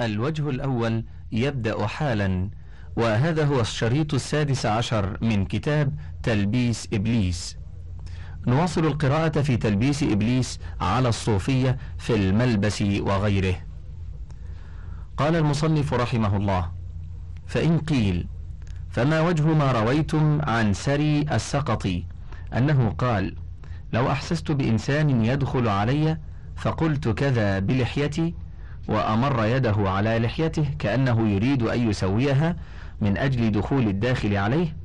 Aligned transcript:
الوجه 0.00 0.50
الأول 0.50 1.04
يبدأ 1.32 1.86
حالا 1.86 2.50
وهذا 2.96 3.44
هو 3.44 3.60
الشريط 3.60 4.14
السادس 4.14 4.66
عشر 4.66 5.18
من 5.20 5.44
كتاب 5.44 5.94
تلبيس 6.22 6.88
إبليس. 6.92 7.56
نواصل 8.46 8.86
القراءة 8.86 9.42
في 9.42 9.56
تلبيس 9.56 10.02
إبليس 10.02 10.58
على 10.80 11.08
الصوفية 11.08 11.78
في 11.98 12.14
الملبس 12.14 12.82
وغيره. 12.82 13.54
قال 15.16 15.36
المصنف 15.36 15.94
رحمه 15.94 16.36
الله 16.36 16.70
فإن 17.46 17.78
قيل 17.78 18.26
فما 18.90 19.20
وجه 19.20 19.42
ما 19.42 19.72
رويتم 19.72 20.40
عن 20.42 20.74
سري 20.74 21.20
السقطي؟ 21.32 22.04
أنه 22.56 22.90
قال 22.90 23.34
لو 23.92 24.10
أحسست 24.10 24.52
بإنسان 24.52 25.24
يدخل 25.24 25.68
علي 25.68 26.18
فقلت 26.56 27.08
كذا 27.08 27.58
بلحيتي 27.58 28.34
وأمر 28.88 29.44
يده 29.44 29.76
على 29.78 30.18
لحيته 30.18 30.64
كأنه 30.78 31.28
يريد 31.28 31.62
أن 31.62 31.90
يسويها 31.90 32.56
من 33.00 33.18
أجل 33.18 33.52
دخول 33.52 33.88
الداخل 33.88 34.36
عليه. 34.36 34.76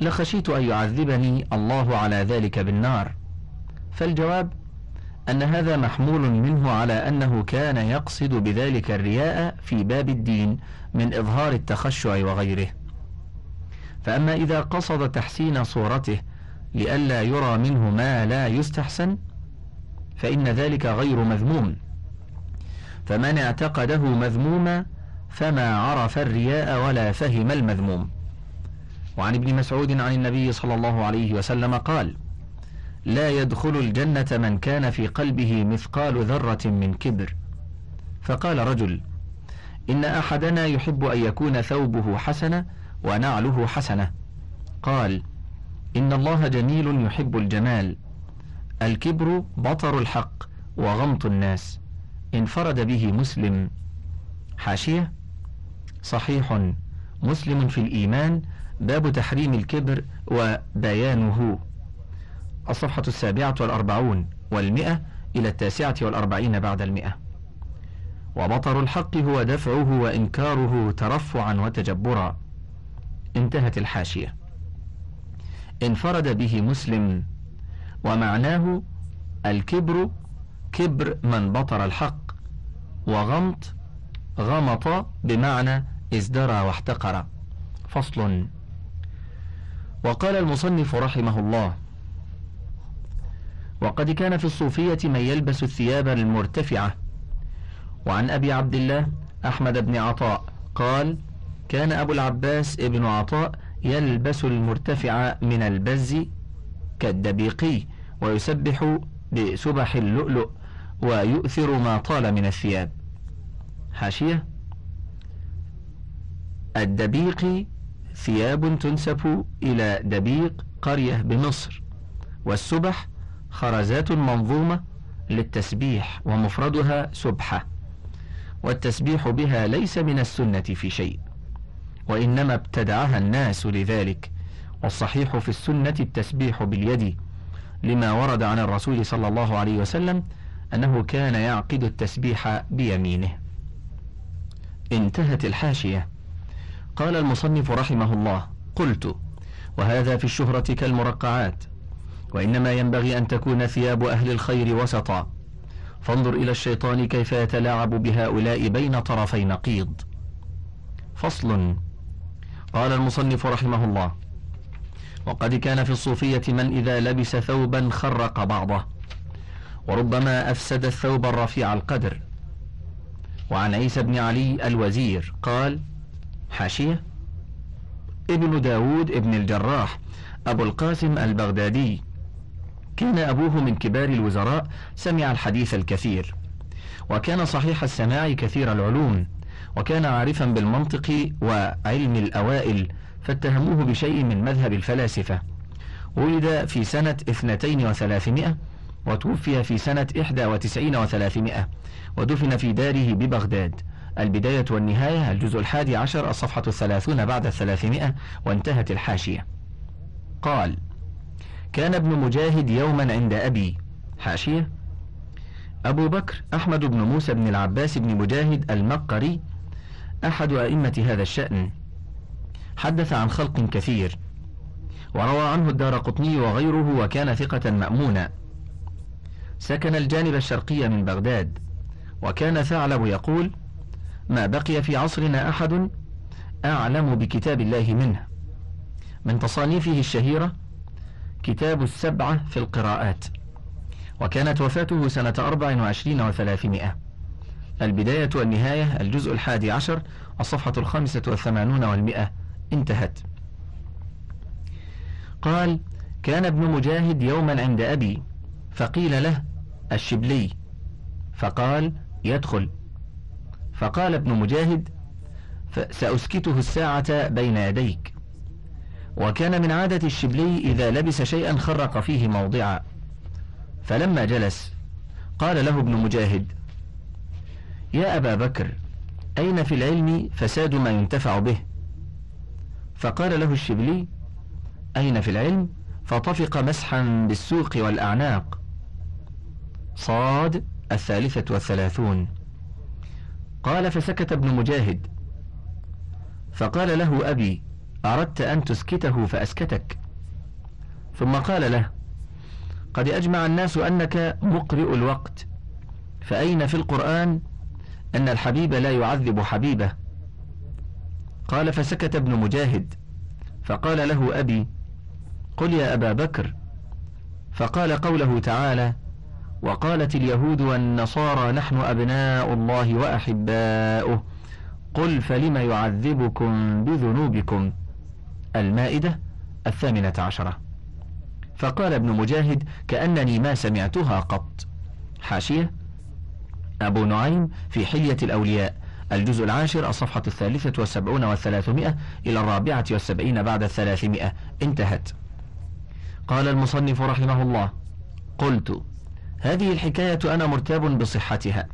لخشيت 0.00 0.48
أن 0.48 0.62
يعذبني 0.62 1.46
الله 1.52 1.96
على 1.96 2.16
ذلك 2.16 2.58
بالنار. 2.58 3.14
فالجواب 3.92 4.52
أن 5.28 5.42
هذا 5.42 5.76
محمول 5.76 6.20
منه 6.20 6.70
على 6.70 6.92
أنه 6.92 7.42
كان 7.42 7.76
يقصد 7.76 8.34
بذلك 8.34 8.90
الرياء 8.90 9.56
في 9.62 9.84
باب 9.84 10.08
الدين 10.08 10.58
من 10.94 11.14
إظهار 11.14 11.52
التخشع 11.52 12.24
وغيره. 12.24 12.66
فأما 14.02 14.34
إذا 14.34 14.60
قصد 14.60 15.10
تحسين 15.10 15.64
صورته 15.64 16.20
لئلا 16.74 17.22
يرى 17.22 17.58
منه 17.58 17.90
ما 17.90 18.26
لا 18.26 18.46
يستحسن 18.46 19.18
فإن 20.16 20.48
ذلك 20.48 20.86
غير 20.86 21.16
مذموم. 21.16 21.76
فمن 23.06 23.38
اعتقده 23.38 23.98
مذموما 23.98 24.86
فما 25.28 25.76
عرف 25.76 26.18
الرياء 26.18 26.86
ولا 26.86 27.12
فهم 27.12 27.50
المذموم. 27.50 28.10
وعن 29.16 29.34
ابن 29.34 29.54
مسعود 29.54 30.00
عن 30.00 30.12
النبي 30.12 30.52
صلى 30.52 30.74
الله 30.74 31.04
عليه 31.04 31.34
وسلم 31.34 31.74
قال 31.74 32.16
لا 33.04 33.30
يدخل 33.30 33.76
الجنة 33.76 34.26
من 34.30 34.58
كان 34.58 34.90
في 34.90 35.06
قلبه 35.06 35.64
مثقال 35.64 36.24
ذرة 36.24 36.68
من 36.68 36.94
كبر. 36.94 37.36
فقال 38.22 38.58
رجل 38.58 39.00
إن 39.90 40.04
أحدنا 40.04 40.66
يحب 40.66 41.04
أن 41.04 41.24
يكون 41.24 41.60
ثوبه 41.60 42.16
حسنة 42.16 42.64
ونعله 43.04 43.66
حسنة. 43.66 44.10
قال 44.82 45.22
إن 45.96 46.12
الله 46.12 46.48
جميل 46.48 47.06
يحب 47.06 47.36
الجمال 47.36 47.96
الكبر 48.82 49.44
بطر 49.56 49.98
الحق 49.98 50.32
وغمط 50.76 51.26
الناس. 51.26 51.81
انفرد 52.34 52.80
به 52.80 53.12
مسلم 53.12 53.70
حاشية. 54.58 55.12
صحيح 56.02 56.72
مسلم 57.22 57.68
في 57.68 57.80
الإيمان 57.80 58.42
باب 58.80 59.12
تحريم 59.12 59.54
الكبر 59.54 60.04
وبيانه. 60.26 61.58
الصفحة 62.68 63.02
السابعة 63.08 63.54
والأربعون 63.60 64.26
والمئة 64.50 65.02
إلى 65.36 65.48
التاسعة 65.48 65.94
والأربعين 66.02 66.60
بعد 66.60 66.82
المئة. 66.82 67.16
وبطر 68.36 68.80
الحق 68.80 69.16
هو 69.16 69.42
دفعه 69.42 70.00
وإنكاره 70.00 70.90
ترفعا 70.90 71.54
وتجبرا. 71.54 72.36
انتهت 73.36 73.78
الحاشية. 73.78 74.36
انفرد 75.82 76.28
به 76.38 76.60
مسلم 76.60 77.24
ومعناه 78.04 78.82
الكبر 79.46 80.10
كبر 80.72 81.18
من 81.22 81.52
بطر 81.52 81.84
الحق 81.84 82.32
وغمط 83.06 83.74
غمط 84.38 85.06
بمعنى 85.24 85.84
ازدرى 86.14 86.60
واحتقر. 86.60 87.26
فصل. 87.88 88.46
وقال 90.04 90.36
المصنف 90.36 90.94
رحمه 90.94 91.38
الله 91.38 91.74
وقد 93.80 94.10
كان 94.10 94.36
في 94.36 94.44
الصوفية 94.44 94.98
من 95.04 95.20
يلبس 95.20 95.62
الثياب 95.62 96.08
المرتفعة. 96.08 96.94
وعن 98.06 98.30
أبي 98.30 98.52
عبد 98.52 98.74
الله 98.74 99.06
أحمد 99.44 99.86
بن 99.86 99.96
عطاء 99.96 100.44
قال 100.74 101.18
كان 101.68 101.92
أبو 101.92 102.12
العباس 102.12 102.80
ابن 102.80 103.04
عطاء 103.04 103.52
يلبس 103.84 104.44
المرتفع 104.44 105.34
من 105.42 105.62
البز 105.62 106.16
كالدبيقي 107.00 107.86
ويسبح 108.20 108.98
بسبح 109.32 109.96
اللؤلؤ. 109.96 110.50
ويؤثر 111.02 111.78
ما 111.78 111.96
طال 111.98 112.32
من 112.34 112.46
الثياب. 112.46 112.92
حاشية. 113.92 114.46
الدبيق 116.76 117.66
ثياب 118.14 118.78
تنسب 118.78 119.44
إلى 119.62 120.00
دبيق 120.04 120.64
قرية 120.82 121.16
بمصر 121.16 121.82
والسبح 122.44 123.08
خرزات 123.50 124.12
منظومة 124.12 124.80
للتسبيح 125.30 126.20
ومفردها 126.24 127.10
سبحة 127.12 127.66
والتسبيح 128.62 129.28
بها 129.28 129.66
ليس 129.66 129.98
من 129.98 130.18
السنة 130.18 130.60
في 130.60 130.90
شيء 130.90 131.20
وإنما 132.08 132.54
ابتدعها 132.54 133.18
الناس 133.18 133.66
لذلك 133.66 134.30
والصحيح 134.82 135.36
في 135.38 135.48
السنة 135.48 135.94
التسبيح 136.00 136.62
باليد 136.62 137.16
لما 137.82 138.12
ورد 138.12 138.42
عن 138.42 138.58
الرسول 138.58 139.06
صلى 139.06 139.28
الله 139.28 139.58
عليه 139.58 139.78
وسلم 139.78 140.22
أنه 140.74 141.02
كان 141.02 141.34
يعقد 141.34 141.84
التسبيح 141.84 142.64
بيمينه. 142.70 143.38
انتهت 144.92 145.44
الحاشية. 145.44 146.08
قال 146.96 147.16
المصنف 147.16 147.70
رحمه 147.70 148.12
الله 148.12 148.46
قلت 148.76 149.16
وهذا 149.78 150.16
في 150.16 150.24
الشهرة 150.24 150.74
كالمرقعات 150.74 151.64
وإنما 152.34 152.72
ينبغي 152.72 153.18
أن 153.18 153.26
تكون 153.26 153.66
ثياب 153.66 154.04
أهل 154.04 154.30
الخير 154.30 154.76
وسطا. 154.76 155.32
فانظر 156.00 156.34
إلى 156.34 156.50
الشيطان 156.50 157.08
كيف 157.08 157.32
يتلاعب 157.32 157.90
بهؤلاء 157.90 158.68
بين 158.68 159.00
طرفي 159.00 159.44
نقيض. 159.44 160.00
فصل. 161.14 161.76
قال 162.72 162.92
المصنف 162.92 163.46
رحمه 163.46 163.84
الله 163.84 164.12
وقد 165.26 165.54
كان 165.54 165.84
في 165.84 165.90
الصوفية 165.90 166.42
من 166.48 166.76
إذا 166.76 167.00
لبس 167.00 167.36
ثوبا 167.36 167.88
خرق 167.90 168.44
بعضه. 168.44 168.84
وربما 169.88 170.50
أفسد 170.50 170.84
الثوب 170.84 171.26
الرفيع 171.26 171.72
القدر. 171.72 172.20
وعن 173.50 173.74
عيسى 173.74 174.02
بن 174.02 174.18
علي 174.18 174.66
الوزير 174.66 175.34
قال 175.42 175.80
حاشية. 176.50 177.02
ابن 178.30 178.60
داود 178.60 179.10
ابن 179.10 179.34
الجراح 179.34 179.98
أبو 180.46 180.62
القاسم 180.62 181.18
البغدادي. 181.18 182.02
كان 182.96 183.18
أبوه 183.18 183.60
من 183.60 183.76
كبار 183.76 184.08
الوزراء 184.08 184.66
سمع 184.96 185.30
الحديث 185.30 185.74
الكثير. 185.74 186.34
وكان 187.10 187.44
صحيح 187.44 187.82
السماع 187.82 188.32
كثير 188.32 188.72
العلوم. 188.72 189.26
وكان 189.76 190.04
عارفا 190.04 190.44
بالمنطق 190.44 191.32
وعلم 191.42 192.16
الأوائل 192.16 192.88
فاتهموه 193.22 193.84
بشيء 193.84 194.24
من 194.24 194.44
مذهب 194.44 194.72
الفلاسفة. 194.72 195.40
ولد 196.16 196.68
في 196.68 196.84
سنة 196.84 197.16
اثنتين 197.28 197.86
وثلاثمائة 197.86 198.56
وتوفي 199.06 199.62
في 199.62 199.78
سنة 199.78 200.06
إحدى 200.20 200.44
وتسعين 200.44 200.96
وثلاثمائة 200.96 201.68
ودفن 202.16 202.56
في 202.56 202.72
داره 202.72 203.12
ببغداد. 203.12 203.80
البداية 204.18 204.64
والنهاية 204.70 205.32
الجزء 205.32 205.58
الحادي 205.58 205.96
عشر 205.96 206.30
الصفحة 206.30 206.62
الثلاثون 206.66 207.26
بعد 207.26 207.46
الثلاثمائة 207.46 208.14
وانتهت 208.46 208.90
الحاشية. 208.90 209.46
قال 210.42 210.78
كان 211.72 211.94
ابن 211.94 212.08
مجاهد 212.18 212.70
يوما 212.70 213.12
عند 213.12 213.32
أبي. 213.32 213.78
حاشية 214.18 214.70
أبو 215.86 216.08
بكر 216.08 216.42
أحمد 216.54 216.84
بن 216.84 217.00
موسى 217.00 217.34
بن 217.34 217.48
العباس 217.48 217.98
بن 217.98 218.16
مجاهد 218.16 218.70
المقري 218.70 219.40
أحد 220.24 220.52
أئمة 220.52 221.04
هذا 221.06 221.22
الشأن. 221.22 221.70
حدث 222.76 223.12
عن 223.12 223.30
خلق 223.30 223.60
كثير 223.70 224.18
وروى 225.14 225.42
عنه 225.42 225.68
الدار 225.68 225.98
قطني 225.98 226.40
وغيره 226.40 226.98
وكان 226.98 227.34
ثقة 227.34 227.70
مأمونا. 227.70 228.30
سكن 229.62 229.94
الجانب 229.94 230.34
الشرقي 230.34 230.88
من 230.88 231.04
بغداد 231.04 231.58
وكان 232.22 232.62
ثعلب 232.62 233.06
يقول 233.06 233.50
ما 234.28 234.46
بقي 234.46 234.82
في 234.82 234.96
عصرنا 234.96 235.48
أحد 235.48 235.90
أعلم 236.64 237.14
بكتاب 237.14 237.60
الله 237.60 237.94
منه. 237.94 238.26
من 239.24 239.38
تصانيفه 239.38 239.98
الشهيرة 239.98 240.52
كتاب 241.42 241.82
السبعة 241.82 242.48
في 242.48 242.56
القراءات 242.56 243.24
وكانت 244.20 244.60
وفاته 244.60 245.08
سنة 245.08 245.34
أربع 245.38 245.76
وعشرين 245.76 246.20
وثلاثمائة. 246.20 246.98
البداية 247.82 248.30
والنهاية 248.34 249.00
الجزء 249.00 249.32
الحادي 249.32 249.70
عشر 249.70 250.02
الصفحة 250.40 250.72
الخامسة 250.76 251.22
والثمانون 251.26 251.84
والمئة. 251.84 252.30
انتهت. 252.72 253.18
قال 255.42 255.80
كان 256.22 256.44
ابن 256.44 256.70
مجاهد 256.70 257.22
يوما 257.22 257.62
عند 257.62 257.80
أبي 257.80 258.22
فقيل 258.72 259.22
له 259.22 259.51
الشبلي. 259.94 260.50
فقال 261.34 261.92
يدخل. 262.24 262.70
فقال 263.72 264.14
ابن 264.14 264.32
مجاهد 264.32 264.88
سأسكته 265.90 266.58
الساعة 266.58 267.28
بين 267.28 267.56
يديك. 267.56 268.14
وكان 269.16 269.62
من 269.62 269.70
عادة 269.70 270.06
الشبلي 270.06 270.58
إذا 270.58 270.90
لبس 270.90 271.22
شيئا 271.22 271.56
خرق 271.56 272.00
فيه 272.00 272.28
موضعا. 272.28 272.80
فلما 273.82 274.24
جلس 274.24 274.72
قال 275.38 275.64
له 275.64 275.80
ابن 275.80 275.92
مجاهد 275.96 276.52
يا 277.94 278.16
أبا 278.16 278.34
بكر 278.34 278.70
أين 279.38 279.62
في 279.62 279.74
العلم 279.74 280.28
فساد 280.34 280.74
ما 280.74 280.90
ينتفع 280.90 281.38
به؟ 281.38 281.56
فقال 282.94 283.40
له 283.40 283.52
الشبلي 283.52 284.08
أين 284.96 285.20
في 285.20 285.30
العلم؟ 285.30 285.68
فطفق 286.04 286.56
مسحا 286.56 287.26
بالسوق 287.28 287.76
والأعناق. 287.76 288.61
صاد 289.94 290.64
الثالثة 290.92 291.54
والثلاثون. 291.54 292.28
قال 293.62 293.92
فسكت 293.92 294.32
ابن 294.32 294.54
مجاهد. 294.54 295.06
فقال 296.52 296.98
له 296.98 297.30
أبي 297.30 297.62
أردت 298.04 298.40
أن 298.40 298.64
تسكته 298.64 299.26
فأسكتك. 299.26 299.98
ثم 301.14 301.32
قال 301.32 301.72
له 301.72 301.90
قد 302.94 303.08
أجمع 303.08 303.46
الناس 303.46 303.76
أنك 303.76 304.38
مقرئ 304.42 304.94
الوقت 304.94 305.46
فأين 306.20 306.66
في 306.66 306.74
القرآن 306.74 307.40
أن 308.14 308.28
الحبيب 308.28 308.74
لا 308.74 308.90
يعذب 308.90 309.40
حبيبه؟ 309.40 309.92
قال 311.48 311.72
فسكت 311.72 312.16
ابن 312.16 312.34
مجاهد. 312.34 312.94
فقال 313.64 314.08
له 314.08 314.40
أبي 314.40 314.66
قل 315.56 315.72
يا 315.72 315.94
أبا 315.94 316.12
بكر. 316.12 316.54
فقال 317.52 317.92
قوله 317.92 318.38
تعالى 318.38 318.94
وقالت 319.62 320.14
اليهود 320.14 320.60
والنصارى 320.60 321.52
نحن 321.52 321.76
أبناء 321.76 322.52
الله 322.52 322.94
وأحباؤه. 322.94 324.22
قل 324.94 325.22
فلم 325.22 325.56
يعذبكم 325.56 326.84
بذنوبكم؟ 326.84 327.72
المائدة 328.56 329.18
الثامنة 329.66 330.12
عشرة. 330.18 330.58
فقال 331.56 331.92
ابن 331.92 332.12
مجاهد 332.12 332.64
كأنني 332.88 333.38
ما 333.38 333.54
سمعتها 333.54 334.20
قط. 334.20 334.66
حاشية. 335.20 335.70
أبو 336.82 337.04
نعيم 337.04 337.48
في 337.70 337.86
حلية 337.86 338.16
الأولياء. 338.22 338.74
الجزء 339.12 339.44
العاشر 339.44 339.88
الصفحة 339.88 340.22
الثالثة 340.26 340.72
والسبعون 340.78 341.24
والثلاثمائة 341.24 341.96
إلى 342.26 342.40
الرابعة 342.40 342.84
والسبعين 342.90 343.42
بعد 343.42 343.62
الثلاثمائة. 343.62 344.32
انتهت. 344.62 345.08
قال 346.28 346.48
المصنف 346.48 347.00
رحمه 347.00 347.42
الله 347.42 347.70
قلت 348.38 348.82
هذه 349.42 349.72
الحكاية 349.72 350.18
أنا 350.34 350.46
مرتاب 350.46 350.98
بصحتها 350.98 351.66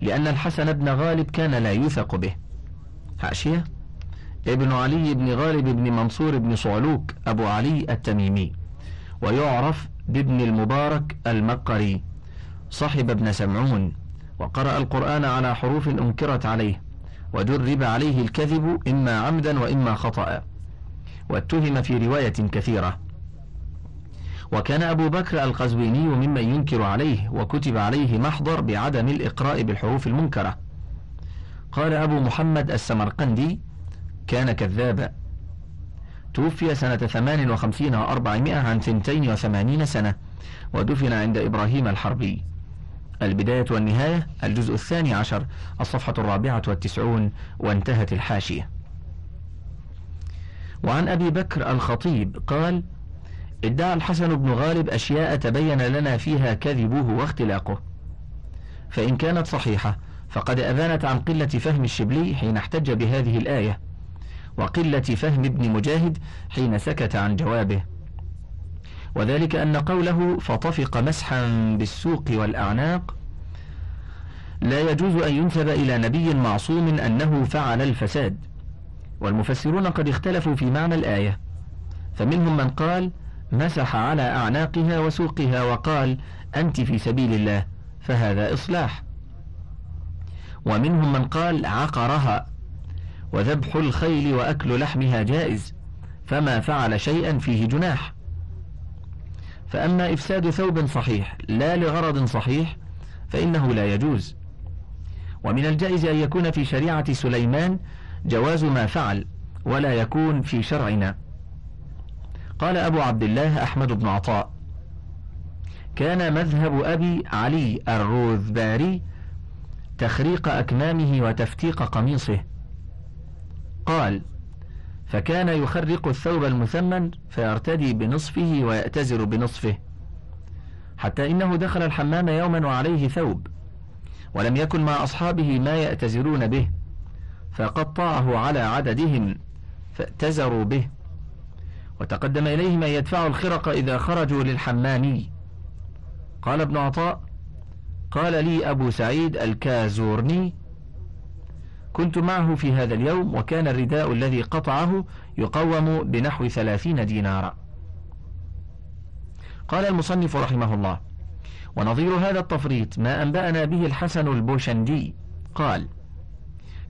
لأن 0.00 0.26
الحسن 0.26 0.72
بن 0.72 0.88
غالب 0.88 1.30
كان 1.30 1.50
لا 1.54 1.72
يوثق 1.72 2.14
به. 2.16 2.34
حاشية 3.18 3.64
ابن 4.48 4.72
علي 4.72 5.14
بن 5.14 5.28
غالب 5.28 5.64
بن 5.64 5.92
منصور 5.92 6.38
بن 6.38 6.56
صعلوك 6.56 7.14
أبو 7.26 7.46
علي 7.46 7.86
التميمي 7.90 8.52
ويعرف 9.22 9.88
بابن 10.08 10.40
المبارك 10.40 11.16
المقري 11.26 12.02
صاحب 12.70 13.10
ابن 13.10 13.32
سمعون 13.32 13.92
وقرأ 14.38 14.78
القرآن 14.78 15.24
على 15.24 15.54
حروف 15.56 15.88
أنكرت 15.88 16.46
عليه 16.46 16.82
ودرب 17.32 17.82
عليه 17.82 18.22
الكذب 18.22 18.88
إما 18.88 19.20
عمدا 19.20 19.60
وإما 19.60 19.94
خطأ 19.94 20.42
واتهم 21.30 21.82
في 21.82 22.06
رواية 22.06 22.28
كثيرة. 22.28 22.98
وكان 24.52 24.82
أبو 24.82 25.08
بكر 25.08 25.44
القزويني 25.44 25.98
ممن 25.98 26.42
ينكر 26.42 26.82
عليه 26.82 27.28
وكتب 27.28 27.76
عليه 27.76 28.18
محضر 28.18 28.60
بعدم 28.60 29.08
الإقراء 29.08 29.62
بالحروف 29.62 30.06
المنكرة. 30.06 30.58
قال 31.72 31.92
أبو 31.92 32.20
محمد 32.20 32.70
السمرقندي 32.70 33.60
كان 34.26 34.52
كذابا. 34.52 35.12
توفي 36.34 36.74
سنة 36.74 36.96
ثمان 36.96 37.50
وخمسين 37.50 37.94
وأربعمائة 37.94 38.56
عن 38.56 38.80
ثنتين 38.80 39.30
وثمانين 39.30 39.86
سنة 39.86 40.14
ودفن 40.72 41.12
عند 41.12 41.36
إبراهيم 41.38 41.88
الحربي. 41.88 42.44
البداية 43.22 43.64
والنهاية 43.70 44.26
الجزء 44.44 44.74
الثاني 44.74 45.14
عشر 45.14 45.46
الصفحة 45.80 46.14
الرابعة 46.18 46.62
والتسعون 46.68 47.32
وانتهت 47.58 48.12
الحاشية. 48.12 48.70
وعن 50.84 51.08
أبي 51.08 51.30
بكر 51.30 51.70
الخطيب 51.70 52.42
قال 52.46 52.82
ادعى 53.64 53.94
الحسن 53.94 54.36
بن 54.36 54.50
غالب 54.50 54.88
أشياء 54.88 55.36
تبين 55.36 55.82
لنا 55.82 56.16
فيها 56.16 56.54
كذبه 56.54 57.14
واختلاقه. 57.14 57.82
فإن 58.90 59.16
كانت 59.16 59.46
صحيحة 59.46 59.98
فقد 60.28 60.60
أبانت 60.60 61.04
عن 61.04 61.18
قلة 61.18 61.46
فهم 61.46 61.84
الشبلي 61.84 62.34
حين 62.34 62.56
احتج 62.56 62.92
بهذه 62.92 63.38
الآية 63.38 63.80
وقلة 64.56 65.00
فهم 65.00 65.44
ابن 65.44 65.70
مجاهد 65.70 66.18
حين 66.50 66.78
سكت 66.78 67.16
عن 67.16 67.36
جوابه. 67.36 67.82
وذلك 69.14 69.56
أن 69.56 69.76
قوله 69.76 70.38
فطفق 70.38 70.96
مسحا 70.96 71.46
بالسوق 71.78 72.24
والأعناق 72.30 73.14
لا 74.62 74.90
يجوز 74.90 75.22
أن 75.22 75.34
ينسب 75.34 75.68
إلى 75.68 75.98
نبي 75.98 76.34
معصوم 76.34 76.88
أنه 76.88 77.44
فعل 77.44 77.82
الفساد. 77.82 78.36
والمفسرون 79.20 79.86
قد 79.86 80.08
اختلفوا 80.08 80.54
في 80.54 80.70
معنى 80.70 80.94
الآية 80.94 81.40
فمنهم 82.14 82.56
من 82.56 82.68
قال 82.68 83.10
مسح 83.52 83.96
على 83.96 84.22
أعناقها 84.22 84.98
وسوقها 84.98 85.62
وقال 85.62 86.18
أنت 86.56 86.80
في 86.80 86.98
سبيل 86.98 87.34
الله 87.34 87.66
فهذا 88.00 88.54
إصلاح. 88.54 89.02
ومنهم 90.64 91.12
من 91.12 91.24
قال 91.24 91.66
عقرها. 91.66 92.46
وذبح 93.32 93.76
الخيل 93.76 94.34
وأكل 94.34 94.80
لحمها 94.80 95.22
جائز 95.22 95.74
فما 96.26 96.60
فعل 96.60 97.00
شيئا 97.00 97.38
فيه 97.38 97.66
جناح. 97.66 98.14
فأما 99.68 100.12
إفساد 100.12 100.50
ثوب 100.50 100.86
صحيح 100.86 101.36
لا 101.48 101.76
لغرض 101.76 102.24
صحيح 102.24 102.76
فإنه 103.28 103.74
لا 103.74 103.94
يجوز. 103.94 104.36
ومن 105.44 105.66
الجائز 105.66 106.04
أن 106.04 106.16
يكون 106.16 106.50
في 106.50 106.64
شريعة 106.64 107.12
سليمان 107.12 107.78
جواز 108.26 108.64
ما 108.64 108.86
فعل 108.86 109.26
ولا 109.64 109.94
يكون 109.94 110.42
في 110.42 110.62
شرعنا. 110.62 111.27
قال 112.58 112.76
أبو 112.76 113.00
عبد 113.00 113.22
الله 113.22 113.62
أحمد 113.62 113.92
بن 113.92 114.06
عطاء. 114.06 114.52
كان 115.96 116.34
مذهب 116.34 116.82
أبي 116.82 117.22
علي 117.26 117.80
الروذباري 117.88 119.02
تخريق 119.98 120.48
أكمامه 120.48 121.22
وتفتيق 121.22 121.82
قميصه. 121.82 122.44
قال 123.86 124.22
فكان 125.06 125.48
يخرق 125.48 126.08
الثوب 126.08 126.44
المثمن 126.44 127.10
فيرتدي 127.30 127.94
بنصفه 127.94 128.60
ويأتزر 128.64 129.24
بنصفه 129.24 129.78
حتى 130.98 131.30
إنه 131.30 131.56
دخل 131.56 131.82
الحمام 131.82 132.28
يوما 132.28 132.66
وعليه 132.66 133.08
ثوب 133.08 133.46
ولم 134.34 134.56
يكن 134.56 134.84
مع 134.84 135.02
أصحابه 135.02 135.58
ما 135.58 135.74
يأتزرون 135.74 136.46
به 136.46 136.70
فقطعه 137.52 138.38
على 138.38 138.60
عددهم 138.60 139.34
فأتزروا 139.92 140.64
به. 140.64 140.88
وتقدم 142.00 142.46
إليه 142.46 142.76
من 142.76 142.86
يدفع 142.86 143.26
الخرق 143.26 143.68
إذا 143.68 143.98
خرجوا 143.98 144.42
للحمام. 144.42 145.22
قال 146.42 146.60
ابن 146.60 146.76
عطاء 146.76 147.20
قال 148.10 148.44
لي 148.44 148.70
أبو 148.70 148.90
سعيد 148.90 149.36
الكازورني 149.36 150.54
كنت 151.92 152.18
معه 152.18 152.54
في 152.54 152.72
هذا 152.72 152.94
اليوم 152.94 153.34
وكان 153.34 153.68
الرداء 153.68 154.12
الذي 154.12 154.42
قطعه 154.42 155.04
يقوم 155.38 156.02
بنحو 156.02 156.48
ثلاثين 156.48 157.06
دينارا. 157.06 157.56
قال 159.68 159.86
المصنف 159.86 160.36
رحمه 160.36 160.74
الله 160.74 161.00
ونظير 161.76 162.14
هذا 162.14 162.40
التفريط 162.40 162.98
ما 162.98 163.22
أنبأنا 163.22 163.64
به 163.64 163.86
الحسن 163.86 164.28
البوشندي. 164.28 165.14
قال 165.54 165.88